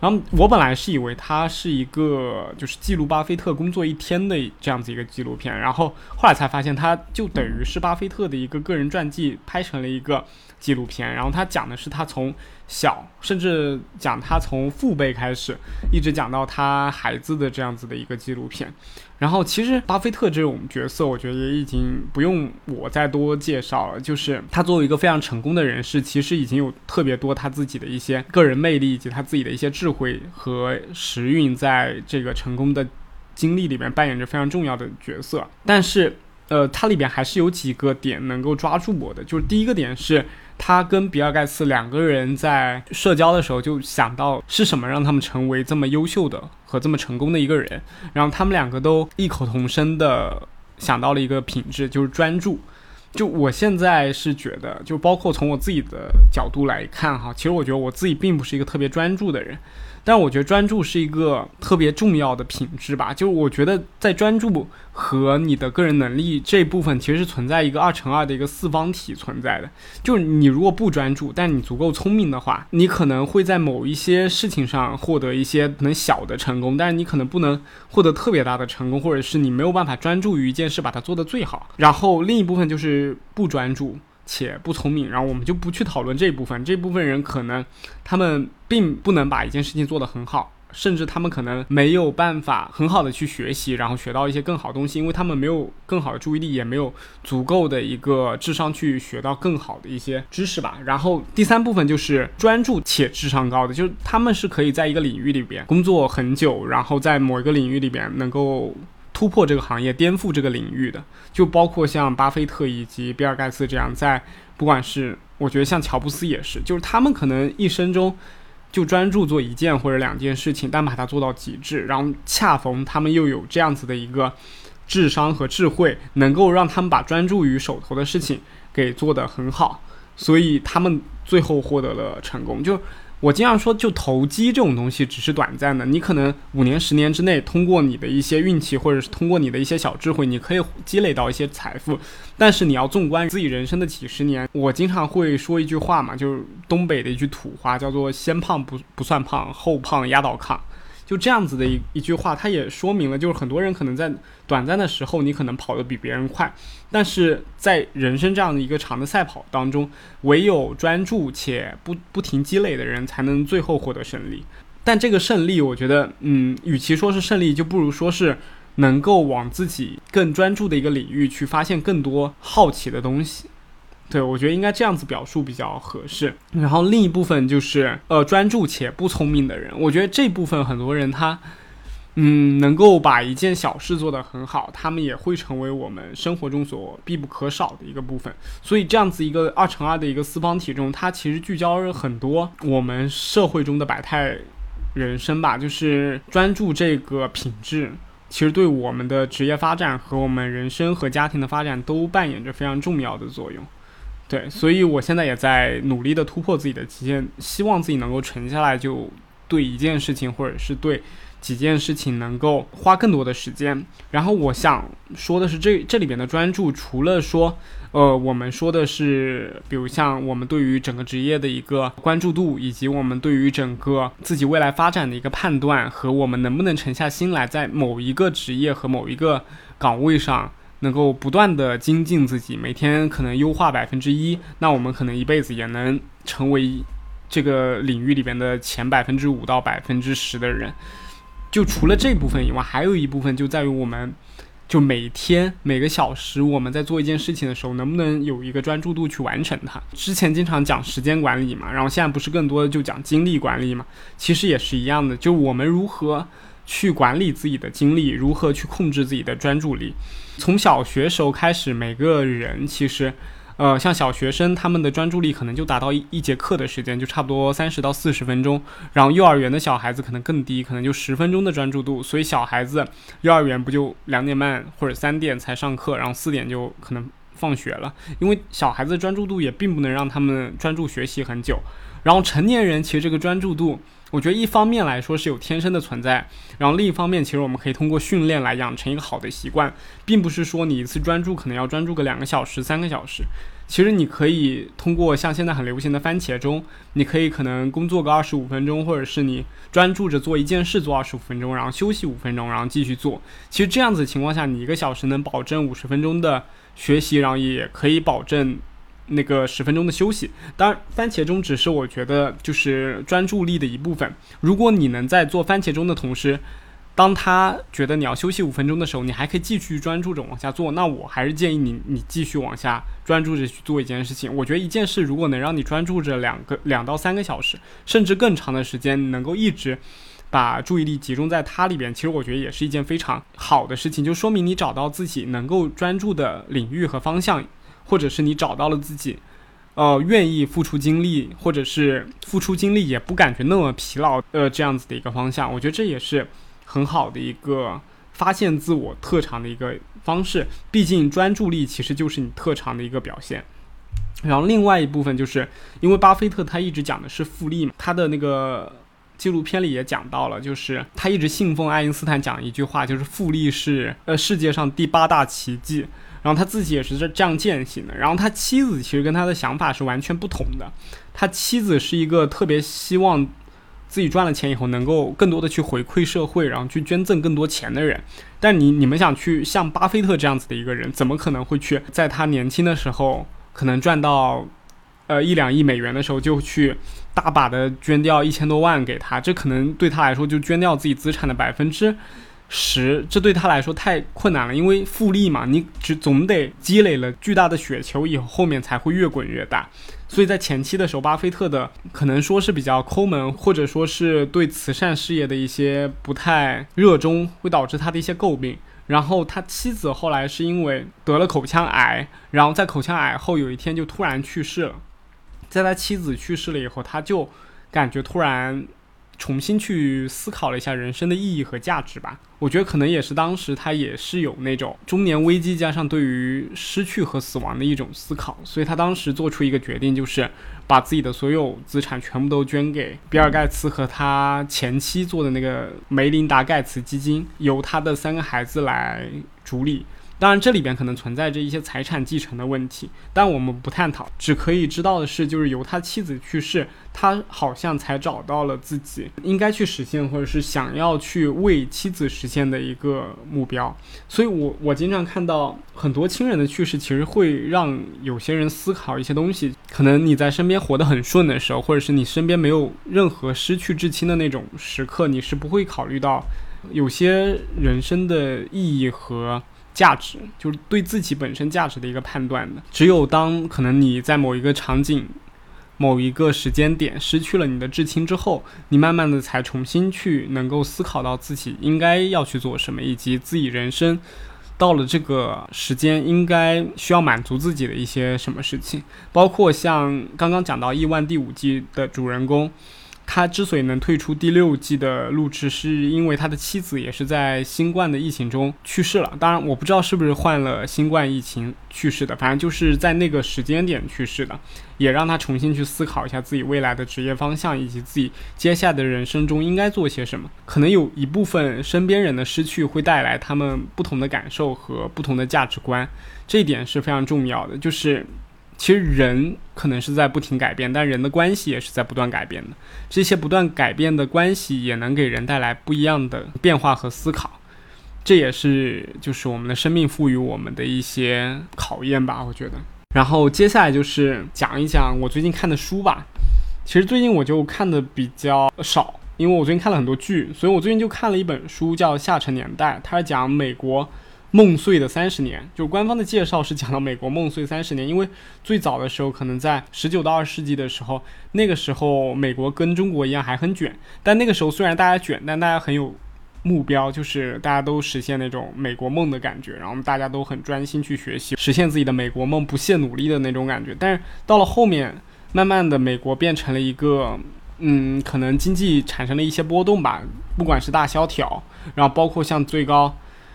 [0.00, 10.22] 然后我本来是以为它是一个就是记录巴菲特工作一天的这样子一个纪录片，然后后来才发现它就等于是巴菲特的一个个人传记拍成了一个
[10.60, 11.14] 纪录片。
[11.14, 12.34] 然后他讲的是他从
[12.66, 15.56] 小，甚至讲他从父辈开始，
[15.92, 18.72] 一直讲到他孩子的这样子的一个纪录片。
[19.18, 24.00] 然后其实巴菲特这种角色，我觉得也已经不用我再多介绍了。
[24.00, 32.86] 就是他作为一个非常成功的人士，其实已经有特别多他自己的一些个人魅力，以及他自己的一些智慧和时运，在这个成功的
[33.34, 35.46] 经历里面扮演着非常重要的角色。
[35.64, 36.16] 但是，
[36.48, 39.22] 呃，它里边还是有几个点能够抓住我的。
[39.22, 40.24] 就是第一个点是。
[40.58, 50.46] 他跟比尔盖茨两个人在社交的时候，就想到是什么让他们成为这么优秀的和这么成功的一个人，然后他们两个都异口同声的
[50.78, 52.58] 想到了一个品质，就是专注。
[53.12, 59.56] 就我现在是觉得，就包括从我自己的角度来看哈，其实我觉得我自己并不是一个特别专注的人。
[60.04, 69.70] 但我觉得专注是一个特别重要的品质吧，就是我觉得在专注和你的个人能力这部分，其实是存在一个二乘二的一个四方体存在的。
[70.02, 81.70] 就是你如果不专注，但你足够聪明的话，你可能会在某一些事情上获得一些能小的成功，但是你可能不能获得特别大的成功，或者是你没有办法专注于一件事把它做得最好。
[81.78, 83.98] 然后另一部分就是不专注。
[84.26, 86.64] 且不聪明，然后我们就不去讨论这一部分。
[86.64, 87.64] 这部分人可能
[88.02, 100.78] 他们并不能把一件事情做得很好，甚至他们可能没有办法很好的去学习，然后学到一些更好的东西，因为他们没有更好的注意力，也没有足够的一个智商去学到更好的一些知识吧。
[100.84, 108.74] 然后第三部分就是专注且智商高的，就是他们是可以在一个领域里边工作很久，然后在某一个领域里边能够。
[109.24, 114.22] 突破这个行业，颠覆这个领域的，就包括像巴菲特以及比尔盖茨这样，在
[114.58, 118.14] 不管是我觉得像乔布斯也是，就是他们可能一生中
[118.70, 124.30] 就专注做一件或者两件事情，但把它做到极致，然后恰逢他们又有这样子的一个
[124.86, 128.38] 智商和智慧，能够让他们把专注于手头的事情
[128.74, 129.82] 给做得很好，
[130.16, 132.62] 所以他们最后获得了成功。
[132.62, 132.78] 就
[133.24, 135.86] 我经常说，就投机这种东西只是短暂的。
[135.86, 141.98] 你可能五年、十年之内，通过你的一些运气，或者是通过你的一些小智慧，你可以积累到一些财富。
[142.36, 150.58] 但是你要纵观自己人生的几十年，我经常会说一句话嘛，就是东北的一句土话，叫做“先胖不不算胖，后胖压倒炕”。
[151.06, 154.12] 就这样子的一一句话，它也说明了，就是很多人可能在
[154.46, 156.52] 短暂的时候，你可能跑得比别人快，
[156.90, 159.90] 但是在人生这样的一个长的赛跑当中，
[160.22, 164.44] 唯有专注且不 不停积累的人，才能最后获得胜利。
[164.82, 168.38] 但这个胜利，我觉得，嗯，与其说是胜利，就不如说是
[168.76, 173.48] 能够往自己更专注的一个领域去发现更多好奇的东西。
[174.10, 176.34] 对，我觉得应该这样子表述比较合适。
[176.52, 181.38] 然后另一部分就是，呃，专注且不聪明的人，我觉得这部分很多人他，
[182.16, 188.32] 嗯，能够把一件小事做得很好，他们也会成为我们生活中所必不可少的一个部分。
[188.62, 194.36] 所以这样子一个二乘二的一个四方体中，它其实聚焦了很多我们社会中的百态
[194.94, 195.58] 人生吧。
[195.58, 197.90] 就是专注这个品质，
[198.28, 203.64] 其实对我们的职业发展和我们人生和家庭的发展都扮演着非常重要的作用。
[204.34, 209.08] 对，所以我现在也在努力的突破自己的极限，希望自己能够沉下来，就
[209.46, 211.00] 对一件事情或者是对
[211.40, 213.86] 几件事情能够花更多的时间。
[214.10, 217.56] 然后我想说的是，这这里边的专注，除了说，
[217.92, 229.44] 呃，我们说的是，比如像我们对于整个职业的一个关注度，以及我们对于整个自己未来发展的一个判断，和我们能不能沉下心来，在某一个职业和某一个
[229.78, 230.50] 岗位上。
[230.84, 236.84] 能够不断的精进自己，每天可能优化百分之一，那我们可能一辈子也能成为
[237.28, 240.72] 这个领域里边的前百分之五到百分之十的人。
[241.50, 244.14] 就除了这部分以外，还有一部分就在于我们，
[244.68, 249.82] 就每天每个小时我们在做一件事情的时候，能不能有一个专注度去完成它。
[249.92, 253.84] 之前经常讲时间管理嘛，然后现在不是更多的就讲精力管理嘛，
[254.16, 256.28] 其实也是一样的，就我们如何。
[256.66, 259.92] 去管理自己的精力，如何去控制自己的专注力？
[260.36, 263.12] 从小学时候开始，每个人其实，
[263.56, 268.60] 呃，像小学生，他们的专注力可能就达到一一节课的时间，就差不多三十到四十分钟。
[268.92, 272.02] 然后幼儿园的小孩子可能更低，可能就十分钟的专注度。
[272.02, 272.84] 所以小孩子
[273.20, 277.94] 幼儿园不就两点半或者三点才上课，然后四点就可能放学了。
[278.18, 281.60] 因为小孩子的专注度也并不能让他们专注学习很久。
[282.02, 283.80] 然后成年人其实这个专注度。
[284.14, 286.24] 我觉得一方面来说是有天生的存在，
[286.56, 289.74] 然后另一方面，其实我们可以通过训练来养成一个好的习惯，
[290.04, 293.24] 并不是说你一次专注可能要专注个两个小时、三个小时。
[293.66, 303.20] 其实你可以通过像现在很流行的番茄钟，你可以可能工作个二十五分钟，或者是你专注着做一件事做二十五分钟，然后休息五分钟，然后继续做。
[303.50, 306.44] 其实这样子情况下，你一个小时能保证五十分钟的
[306.76, 308.58] 学习，然后也可以保证。
[309.08, 314.14] 那个十分钟的休息，当然，番茄钟只是我觉得就是专注力的一部分。
[314.40, 316.40] 如果你能在做番茄钟的同时，
[316.94, 324.32] 当他觉得你要休息五分钟的时候，你还可以继续专注着往下做，那我还是建议你，你继续往下专注着去做一件事情。
[324.34, 329.76] 我觉得一件事如果能让你专注着两个两到三个小时，甚至更长的时间，能够一直
[330.30, 337.44] 把注意力集中在它里边，其实我觉得也是一件非常好的事情，就说明你找到自己能够专注的领域和方向。
[337.84, 339.18] 或者是你找到了自己，
[339.74, 346.26] 呃，愿意付出精力，或者是付出精力也不感觉那么疲劳，呃，这样子的一个方向，我觉得这也是
[346.64, 347.80] 很好的一个
[348.12, 350.46] 发现自我特长的一个方式。
[350.70, 353.44] 毕竟专注力其实就是你特长的一个表现。
[354.22, 355.46] 然后另外一部分就是
[355.80, 358.72] 因为巴菲特他一直讲的是复利嘛，他的那个
[359.18, 365.84] 纪录片里也讲到了，就是他一直信奉爱因斯坦讲一句话，就是复利是呃世界上第八大奇迹。
[366.24, 367.94] 然后他自己也是这这样践行的。
[367.96, 370.72] 然后他妻子其实跟他的想法是完全不同的。
[371.12, 373.24] 他妻子是一个特别希望
[373.86, 378.02] 自己赚了钱以后能够更多的去回馈社会，然后去捐赠更多钱的人。
[378.40, 384.44] 但你你们想去像巴菲特这样子的一个人，怎么可能会去在他年轻的时候可能赚到
[385.06, 386.74] 呃一两亿美元的时候就去
[387.12, 389.20] 大把的捐掉一千多万给他？
[389.20, 391.94] 这可能对他来说就捐掉自己资产的百分之。
[392.48, 399.68] 十，这对他来说太困难了，因为复利嘛，你只总得积累了巨大的雪球以后，后面才会越滚越大。
[400.06, 408.56] 所以在前期的时候，巴菲特的可能说是比较抠门，或者说是对慈善事业的一些不太热衷，会导致他的一些诟病。
[408.86, 414.74] 然后他妻子后来是因为得了口腔癌，然后在口腔癌后有一天就突然去世了。
[415.48, 417.28] 在他妻子去世了以后，他就
[417.72, 418.64] 感觉突然。
[419.18, 422.18] 重新去思考了一下人生的意义和价值吧。
[422.38, 430.30] 我觉得可能也是当时他也是有那种中年危机，加上对于失去和死亡的一种思考，所以他当时做出一个决定，就是
[430.66, 439.08] 把自己的所有资产全部都捐给比尔盖茨和他前妻做的那个梅琳达盖茨基金，由他的三个孩子来
[439.44, 439.86] 主理。
[440.24, 444.08] 当然，这里边可能存在着一些财产继承的问题，但我们不探讨。
[444.18, 453.76] 只可以知道的是，就是由他妻子去世，他好像才找到了自己应该去实现，或者是想要去为妻子实现的一个目标。
[454.08, 459.54] 所以，我我经常看到很多亲人的去世，其实会让有些人思考一些东西。
[459.70, 466.24] 可能你在身边活得很顺的时候，或者是你身边没有任何失去至亲的那种时刻，你是不会考虑到
[466.70, 469.42] 有些人生的意义和。
[469.74, 472.62] 价值就是对自己本身价值的一个判断的。
[472.70, 475.06] 只有当可能你在某一个场景、
[475.76, 483.98] 某一个时间点失去了你的至亲之后，你慢慢的才重新去能够思考到自己应该要去做什么，以及自己人生
[484.56, 488.82] 到了这个时间应该需要满足自己的一些什么事情。
[489.12, 492.50] 包括像刚刚讲到《亿万》第五季的主人公。
[493.06, 499.12] 他之所以能退出第六季的录制，是因为他的妻子也是在新冠的疫情中去世了。
[499.20, 504.38] 当然，我不知道是不是患了新冠疫情去世的，反正就是在那个时间点去世的，
[504.78, 510.28] 也让他重新去思考一下自己未来的职业方向，以及自己接下来的人生中应该做些什么。
[510.44, 515.88] 可能有一部分身边人的失去会带来他们不同的感受和不同的价值观，
[516.26, 517.56] 这一点是非常重要的。
[517.58, 518.04] 就是。
[518.56, 522.50] 其实人可能是在不停改变，但人的关系也是在不断改变的。
[522.88, 527.40] 这些不断改变的关系也能给人带来不一样的变化和思考，
[528.04, 532.52] 这也是就是我们的生命赋予我们的一些考验吧，我觉得。
[532.94, 536.06] 然后接下来就是讲一讲我最近看的书吧。
[536.64, 543.86] 其实最近我就看的比较少，因为我最近看了很多剧，所以我最近就看了一本书叫《下沉年代》，它是讲美国。
[544.34, 548.08] 梦碎的三十年，就官方的介绍是讲到美国梦碎三十年，因为
[548.42, 551.00] 最早的时候可能在十九到二十世纪的时候，
[551.32, 555.94] 那个时候美国跟中国一样还很卷，但那个时候虽然大家卷，但大家很有
[556.42, 563.72] 目标，就是大家都实现那种美国梦的感觉，然后大家都很专心去学习，实现自己的美国梦，不懈努力的那种感觉。
[563.78, 564.92] 但是到了后面，
[565.32, 567.16] 慢慢的美国变成了一个，
[567.58, 570.02] 嗯，可能经济产生了一些波动吧，
[570.36, 571.40] 不管是大萧条，
[571.76, 572.92] 然后包括像最高。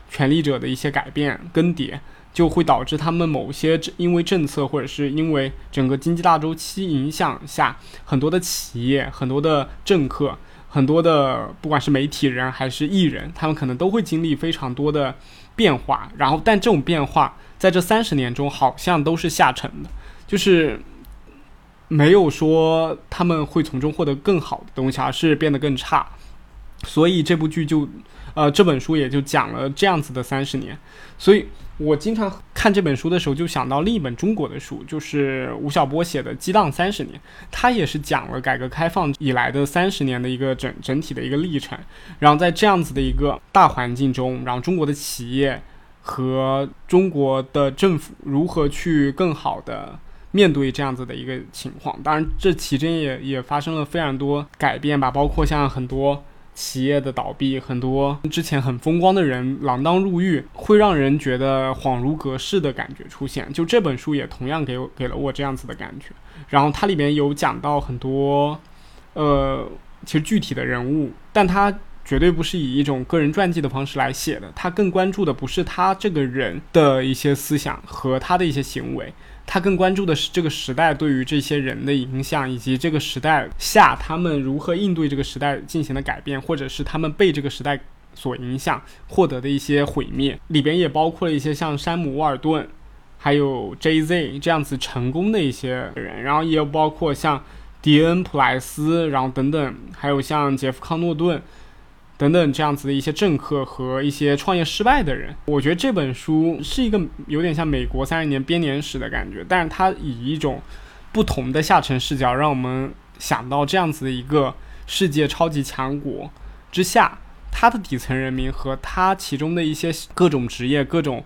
[0.09, 1.99] 权力者的一些改变更迭，
[2.33, 10.37] 就会导致他们某些因为政策或者是因为整个经济大周期影响下，很多的企业、很多的政客
[10.67, 15.15] 很多的不管是媒体人还是艺人，他们可能都会经历非常多的
[15.55, 16.11] 变化。
[16.17, 19.89] 然后，但这种变化在这三十年中好像都是下沉的，
[20.27, 20.79] 就是
[21.87, 26.07] 没有说他们会从中获得更好的东西，而是变得更差。
[26.83, 27.89] 所以这部剧就，
[28.33, 30.77] 呃，这本书也就讲了这样子的三十年。
[31.17, 31.45] 所以
[31.77, 37.17] 我经常看这本书的时候，就想到另一本中国的书，就是吴晓波写的《激荡三十年》，
[37.51, 41.77] 他也是讲了改革开放以来的三十年的一个整整体的一个历程。
[42.19, 45.61] 然后在这样子的一个大环境中，然后中国的企业
[46.01, 49.99] 和中国的政府如何去更好的
[50.31, 51.97] 面对这样子的一个情况。
[52.01, 56.23] 当然，这其中也也发生了非常多改变吧，包括像很多。
[56.59, 63.51] 企业的倒闭，很多之前很风光的人锒铛入狱，会让人觉得恍如隔世的感觉出现。
[63.53, 66.07] 就这本书也同样给我给了我这样子的感觉。
[66.49, 68.59] 然后它里面有讲到很多，
[69.13, 69.65] 呃，
[70.05, 74.51] 其实具体的人物，但它绝对不是以一种个人传记的方式来写的。
[74.53, 79.13] 他更关注的不是他这个人的一些思想和他的一些行为。
[79.51, 87.79] 他更关注的是这个时代对于这些人的影响，以及这个时代下他们如何应对这个时代进行的改变，或者是他们被这个时代
[88.13, 90.39] 所影响获得的一些毁灭。
[90.49, 92.69] 里边也包括了一些像山姆·沃尔顿，
[93.17, 94.37] 还有 J.Z.
[94.37, 97.43] 这样子成功的一些人，然后也有包括像
[97.81, 101.41] 迪恩·普莱斯，然后等等，还有像杰夫·康诺顿。
[102.19, 110.61] 等等，这样子的一些政客和一些创业失败的人，我觉得这本书是一个有点像美国三十年编年史的感觉，但是它以一种
[111.13, 114.53] 不同的下沉视角，让我们想到这样子的一个
[114.85, 116.29] 世界超级强国
[116.73, 117.17] 之下，
[117.53, 121.23] 它的底层人民和它其中的一些各种职业、各种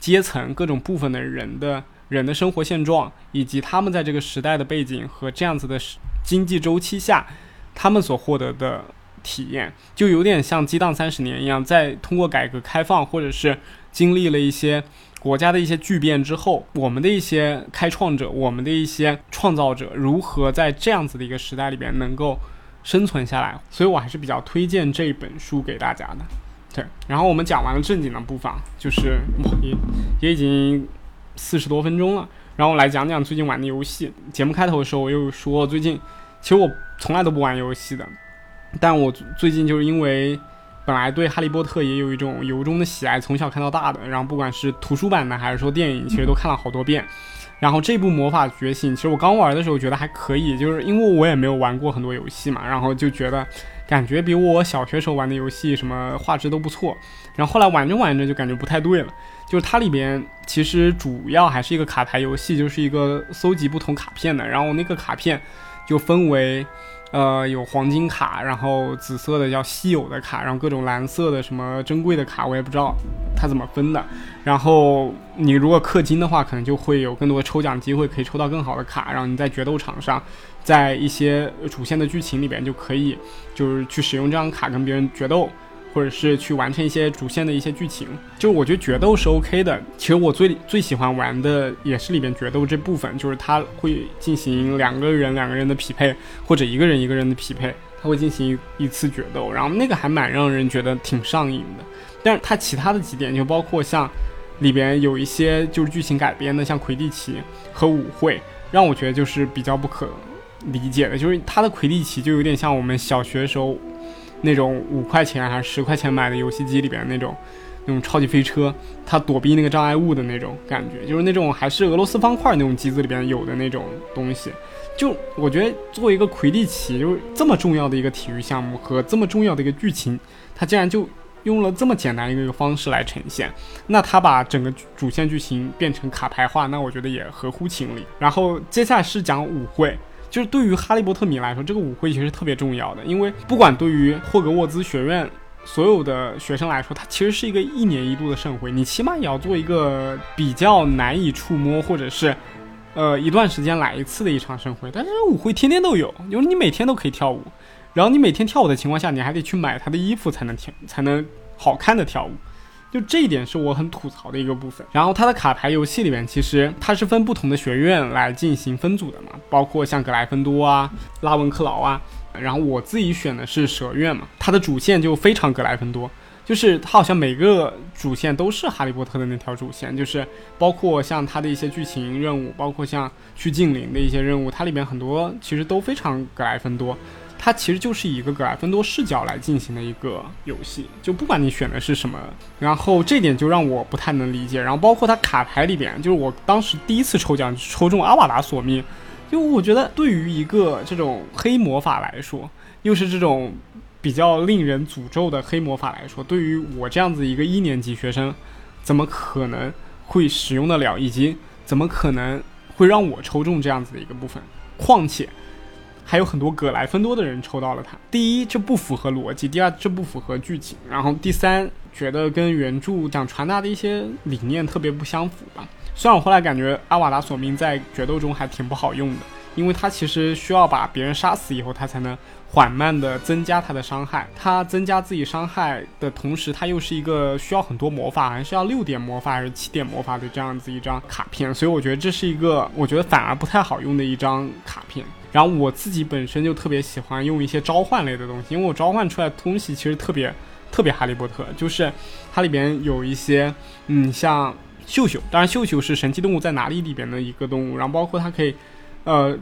[0.00, 5.78] 阶层、各种部分的人的人的生活现状，以及他们在这个时代的背景和这样子的
[6.24, 7.28] 经济周期下，
[7.76, 8.84] 他们所获得的。
[9.22, 13.56] 体验就有点像激荡三十年一样，在通过改革开放，或者是
[13.90, 14.82] 经历了一些
[15.20, 22.38] 国家的一些巨变之后，我们的一些开创者，我们的一些创造者，如何在这样子的一个时代里边能够
[22.82, 23.58] 生存下来？
[23.70, 26.24] 所以我还是比较推荐这本书给大家的。
[26.74, 29.20] 对，然后我们讲完了正经的部分，就是
[29.62, 29.76] 也
[30.20, 30.88] 也已经
[31.36, 34.10] 四十多分钟了，然后来讲讲最近玩的游戏。
[34.32, 36.00] 节目开头的时候我又说，最近
[36.40, 36.68] 其实我
[36.98, 38.08] 从来都不玩游戏的。
[38.80, 40.38] 但我最近就是因为
[40.84, 47.04] 本来对《哈利波特》也有一种由衷的喜爱，从小看到大的，然后不管是图书版的还是说电影，其实都看了好多遍。
[47.60, 53.46] 然后这部《魔法觉醒》，其实我刚玩的时候觉得还可以，就是因为我也没有玩过很多游戏嘛，然后就觉得
[53.86, 56.96] 感觉比我小学时候玩的游戏什么画质都不错。
[57.36, 59.14] 然后后来玩着玩着就感觉不太对了，
[59.48, 65.40] 就是它里边其实主要还是一个卡牌游戏，就是一个搜集不同卡片的，然后那个卡片
[65.86, 66.66] 就分为。
[67.12, 72.94] 呃，有黄金卡，然后紫色的叫稀有的卡，然后各种蓝色的什么珍贵的卡，我也不知道
[73.36, 74.02] 它怎么分的。
[74.42, 79.12] 然后你如果氪金的话，可能就会有更多的抽奖机会，可以抽到更好的卡。
[79.12, 80.22] 然后你在决斗场上，
[80.64, 83.18] 在一些主线的剧情里边，就可以
[83.54, 85.50] 就是去使用这张卡跟别人决斗。
[85.92, 89.80] 或者是去完成一些主线的一些剧情，就我觉得决斗是 OK 的。
[89.98, 96.14] 其实我最最喜欢玩的也是里边决斗这部分，就是它会进行两个人两个人的匹配，
[96.46, 101.84] 或者一个人一个人的匹配，它会进行一次决斗，然后那个还蛮让人觉得挺上瘾的。
[102.22, 104.10] 但是它其他的几点，就包括像
[104.60, 107.34] 里边有一些就是剧情改编的，像魁地奇
[107.72, 108.40] 和舞会，
[108.70, 110.08] 让我觉得就是比较不可
[110.66, 113.76] 理解的，就是它的魁地奇就有点像我们小学时候。
[114.42, 117.34] 那种五块钱还是十块钱买的游戏机里边那种，
[117.86, 118.74] 那种超级飞车，
[119.06, 123.84] 它躲避那个障碍物的那种感觉，就是那种还是俄罗斯方块那种机子里边有的那种
[124.14, 124.50] 东西。
[124.96, 130.20] 就我觉得作为一个魁地奇，就是这么重要的一个体育项目和这么重要的一个剧情，
[130.54, 131.08] 它竟然就
[131.44, 133.50] 用了这么简单一个一个方式来呈现。
[133.86, 138.04] 那它把整个主线剧情变成卡牌化，那我觉得也合乎情理。
[138.18, 139.96] 然后接下来是讲舞会。
[140.32, 145.30] 就是对于哈利波特迷来说，这个舞会其实特别重要的，因为不管对于霍格沃兹学院
[145.62, 152.34] 所有的学生来说，它其实是一个一年一度的盛会，你起码也要做一个比较难以触摸，或者是，
[152.94, 154.90] 呃，一段时间来一次的一场盛会。
[154.90, 157.42] 但是舞会天天都有，因为你每天都可以跳舞，
[157.92, 161.22] 然后你每天跳舞的情况下，你还得去买他的衣服才能跳，才能
[161.58, 162.30] 好看的跳舞。
[162.92, 164.86] 就这一点是我很吐槽的一个部分。
[164.92, 172.00] 然后它的卡牌游戏里面，其实它是分不同的学院来进行分组的嘛，包括像格莱芬多啊、拉文克劳啊。
[172.38, 176.10] 然后我自己选的是蛇院嘛，它的主线就非常格莱芬多，
[176.46, 180.26] 就是它好像每个主线都是哈利波特的那条主线，就是
[180.58, 186.96] 包括像它的一些剧情任务，包括像去禁灵的一些任务，它里面很多其实都非常格莱芬多。
[187.44, 192.16] 它其实就是一个格莱芬多视角来进行的一个游戏，就不管你选的是什么，
[192.60, 194.62] 然后这点就让我不太能理解。
[194.62, 198.84] 然后包括它卡牌里边，就是我当时第一次抽奖抽中阿瓦达索命，
[199.28, 202.48] 就我觉得对于一个这种黑魔法来说，
[202.82, 203.52] 又是这种
[204.00, 208.32] 比较令人诅咒的黑魔法来说，对于我这样子一个一年级学生，
[208.84, 209.74] 怎么可能
[210.06, 212.40] 会使用得了，以及怎么可能
[212.76, 214.40] 会让我抽中这样子的一个部分？
[214.76, 215.28] 况且。
[216.04, 217.96] 还有很多葛莱芬多的人抽到了它。
[218.10, 225.66] 第一，这不符合逻辑；第二，这不符合剧情；然后第三，觉得跟原著想传达的一些理念特别不相符吧。
[225.94, 229.20] 虽然我后来感觉阿瓦达索命在决斗中还挺不好用的，
[229.54, 232.16] 因为他其实需要把别人杀死以后，他才能
[232.52, 234.28] 缓慢的增加他的伤害。
[234.36, 241.52] 他增加自己伤害的同时，他又是一个需要很多魔法，还是要六点魔法还是七点魔法的这样子一张卡片。
[241.54, 245.04] 所以我觉得这是一个，我觉得反而不太好用的一张卡片。
[245.32, 250.32] 然后我自己本身就特别喜欢用一些召唤类的东西，因为我召唤出来的东西其实特别
[250.70, 251.90] 特别哈利波特，就是
[252.34, 253.54] 它里边有一些，
[253.86, 254.54] 嗯，像
[254.86, 258.54] 秀秀，当然秀秀是神奇动物在哪里里边的一个动物，然后包括它可以，
[259.04, 259.34] 呃，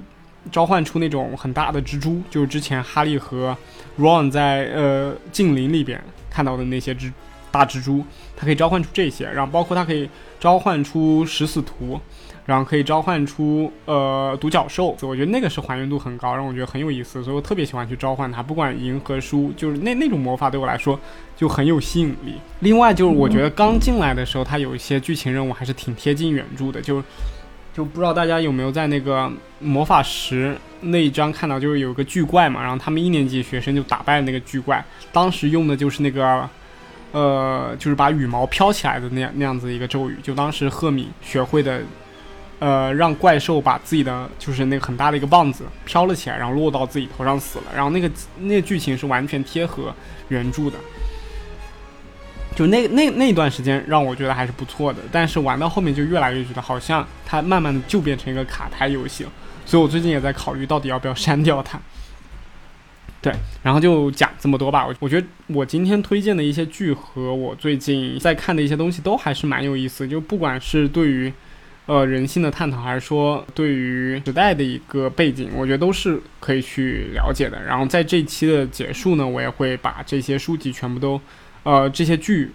[0.53, 3.57] 召唤出那种很大的蜘蛛，就是之前哈利和
[3.99, 7.13] Ron 在呃禁林里边看到的那些蜘
[7.51, 8.05] 大蜘蛛，
[8.37, 12.01] 它可以召唤出这些，然后包括它可以召唤出食死徒。
[12.47, 18.43] 然后可以召唤出呃独角兽，我觉得那个是还原度很高，让我觉得很有意思，所以我特别喜欢去召唤它。
[18.43, 20.99] 不管赢和输，就是那那种魔法对我来说
[21.37, 22.35] 就很有吸引力。
[22.59, 27.01] 另外就是我觉得刚进来的时候，它有一些剧情任务还是挺贴近原著的，就
[27.75, 36.49] 就不知道大家有没有在那个魔法石那一章看到，就是有个巨怪嘛，然后他们一年级学生就打败了那个巨怪，当时用的就是那个
[37.13, 41.81] 呃就是把羽毛飘起来的那样那样子一个咒语，就当时赫敏学会的。
[42.63, 47.65] 呃，让怪兽把自己的就是那个很大的一个棒子飘了起来，然后落到自己头上死了。
[47.75, 48.11] 然后那个
[48.41, 49.91] 那个剧情是完全贴合
[50.29, 50.77] 原著的，
[52.55, 54.99] 就那那那段时间让我觉得还是不错的。
[55.11, 59.33] 但是玩到后面就越来越觉得好像它慢慢的就变成一个卡牌游戏了。
[59.65, 61.81] 所以我最近也在考虑到底要不要删掉它。
[63.23, 63.33] 对，
[63.63, 64.87] 然后就讲这么多吧。
[64.87, 71.33] 我我觉得我今天推荐的一些剧和我最近在看的一些东西都还是蛮有意思，就不管是对于。
[71.87, 77.61] 呃，人性的探讨，还是说对于时代的一个背景，我觉得都是可以去了解的。
[77.65, 81.21] 然后在这期的结束呢，我也会把这些书籍全部都，
[81.63, 82.53] 呃，这些剧，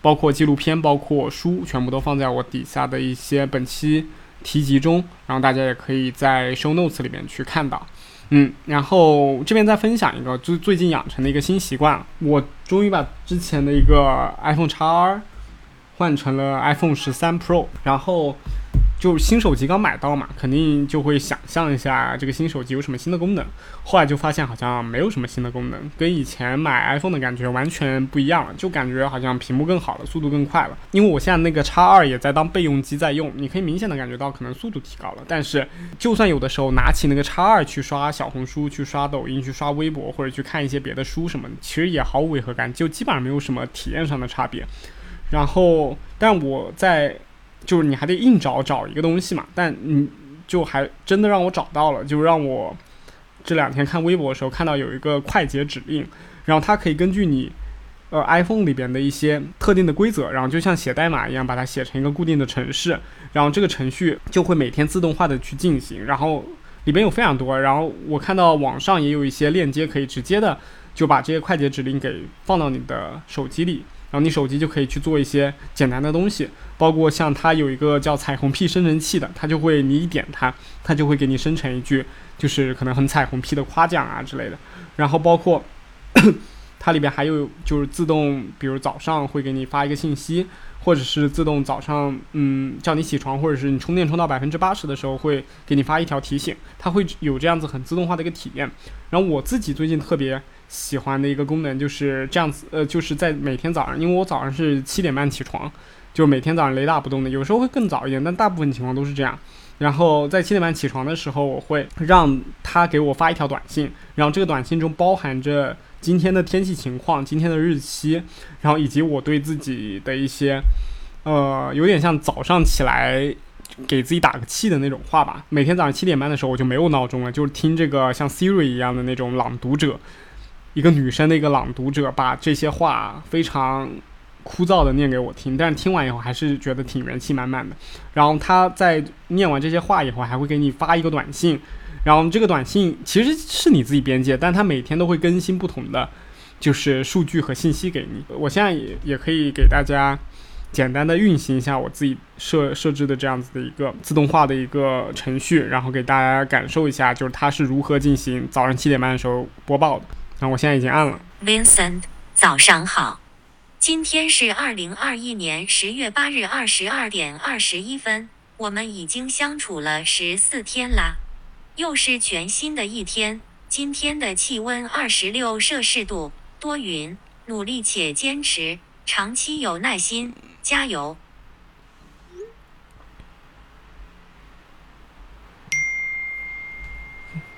[0.00, 4.06] 包括纪录片，包括书，全部都放在我底下的一些本期
[4.42, 5.04] 提及中。
[5.26, 7.86] 然后大家也可以在 show notes 里面去看到。
[8.30, 15.22] 嗯，然后这边再分享一个，最最近养成的一个新习惯，我终于把之前的一个 iPhone X R
[15.96, 18.36] 换成了 iPhone 十三 Pro，然后。
[18.98, 23.44] 就新手机刚买到嘛，肯定就会想象一下这个新手机有什么新的功能。
[23.84, 28.54] 后来就发现好像没有什么新的功能，跟以前买 iPhone 的感觉完全不一样了。
[28.54, 30.78] 就感觉好像屏幕更好了，速度更快了。
[30.92, 35.22] 因为我现在那个叉二也在当备用机在用，你可以明显的感觉到可能速度提高了。
[35.28, 35.68] 但是
[35.98, 44.64] 就算有的时候拿起那个叉二去刷小红书、去刷抖音、去刷微博或者去看一些别的书什么，其实也毫无违和感，就基本上没有什么体验上的差别。
[45.30, 47.14] 然后，但我在。
[47.66, 50.08] 就是你还得硬找找一个东西嘛，但你
[50.46, 52.74] 就还真的让我找到了，就让我
[53.44, 56.06] 这两天看微博的时候看到有一个快捷指令，
[56.44, 57.50] 然后它可以根据你
[58.10, 62.98] 呃 iPhone 里边的一些特定的规则，然后就像写代码一样把它写成一个固定的程式，
[63.32, 66.44] 然后这个程序就会每天自动化的去进行，然后
[66.84, 70.56] 里边有非常多，然后我看到网上也有一些链接可以直接的
[70.94, 73.82] 就把这些快捷指令给放到你的手机里。
[74.10, 76.48] 然后你手机就可以去做一些简单的东西，
[76.78, 80.54] 包括像它有一个叫彩虹屁生成器的，它就会你一点它，
[80.84, 82.04] 它就会给你生成一句，
[82.38, 84.56] 就是可能很彩虹屁的夸奖啊之类的。
[84.94, 85.62] 然后包括
[86.78, 90.46] 它里边还有就是自动，比如早上会给你发一个信息，
[90.84, 98.70] 或者是自动早上嗯叫你起床，或者是你充电充到百分之八十的时候会给你发一条提醒，它会有这样子很自动化的一个体验。
[99.10, 100.40] 然后我自己最近特别。
[100.68, 105.70] 喜欢的一个功能就是这样子，呃，就是在每天早上，因为我早上是七点半起床，
[106.12, 109.38] 就每天早上雷打不动的，有时候会更早一点，但大部分情况都是这样。
[109.78, 118.22] 然后在七点半起床的时候，我会让他给我发一条短信，然后这个短信中包含着今天的天气情况、今天的日期，
[118.62, 120.60] 然后以及我对自己的一些，
[121.24, 123.34] 呃，有点像早上起来
[123.86, 125.44] 给自己打个气的那种话吧。
[125.50, 130.00] 每天早上七点半的时候，我就没有闹钟了，就是听这个像 Siri 一样的那种朗读者。
[130.76, 133.90] 一个女生的一个朗读者，把这些话非常
[134.42, 137.74] 枯燥的念给我听，但是听完以后还是觉得挺元气满满的。
[138.12, 141.58] 然后他在念完这些话以后，还会给你发一个短信，
[142.04, 146.06] 然后这个短信其实是你自己编辑，但它每天都会更新不同的
[146.60, 148.22] 就是数据和信息给你。
[148.28, 150.18] 我现在也也可以给大家。
[150.72, 160.04] 简单的运行一下我自己设设置的这样子的一个自动化的一个程序，然后给大家感受一下，就是它是如何进行早上七点半的时候播报的。
[160.38, 161.20] 那我现在已经按了。
[161.42, 162.02] Vincent，
[162.34, 163.20] 早上好，
[163.78, 171.16] 今天是二零二一年十月八日二十二点二十一分，我们已经相处了十四天啦，
[171.76, 173.40] 又是全新的一天。
[173.68, 177.16] 今天的气温二十六摄氏度，多云，
[177.46, 180.34] 努力且坚持，长期有耐心。
[180.62, 181.16] 加油！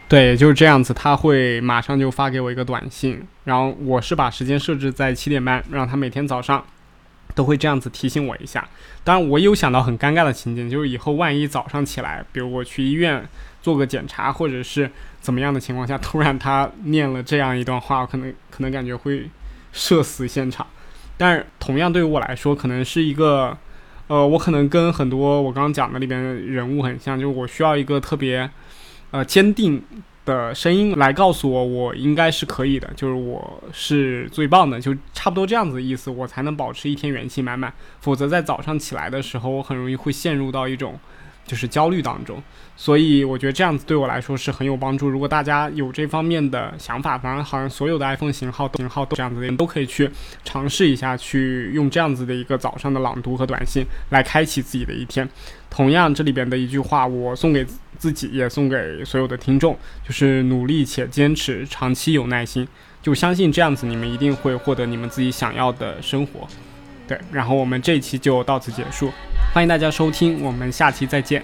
[0.09, 6.65] 对，就是这样子，他会马上就发给我一个短信，然后我是把时间设置在七点半，让他每天早上
[7.35, 8.67] 都会这样子提醒我一下。
[9.05, 13.23] 当然，我有想到很尴尬的情景，就是以后万一早上起来，比如我去医院
[13.61, 14.91] 做个检查，或者是
[15.21, 19.29] 怎么样的情况下，突然他念了这样一段话，可能可能感觉会
[19.73, 20.67] 社死现场。
[21.19, 23.55] 但是同样对于我来说，可能是一个，
[24.07, 28.49] 呃，我可能跟很多我刚刚讲的里边人物很像，就是我需要一个特别，
[29.11, 29.83] 呃，坚定
[30.25, 37.73] 的声音来告诉我，我应该是可以的，就是我是最棒的，就差不多这样子的意思，我才能保持一天元气满满。
[38.01, 40.99] 否则在早上起来的时候，我很容易会陷入到一种。
[41.49, 42.41] 就是焦虑当中，
[42.77, 45.09] 所以我觉得这样子对我来说是很有帮助。
[45.09, 50.09] 如果大家有这方面的想法，反正好像所有的 iPhone 型号型号都这样子的人都可以去
[50.45, 55.27] 尝试一下，去用这样子的一个早上的朗读和短信来开启自己的一天。
[55.71, 57.67] 同样，这里边的一句话，我送给
[57.99, 59.75] 自己，也送给所有的听众，
[60.07, 62.69] 就是努力且坚持，长期有耐心，
[63.01, 66.47] 就相信这样子，你们一定会获得你们自己想要的生活。
[67.09, 69.11] 对然后我们这一期就到此结束。
[69.55, 71.43] 欢迎大家收听我们下期再见。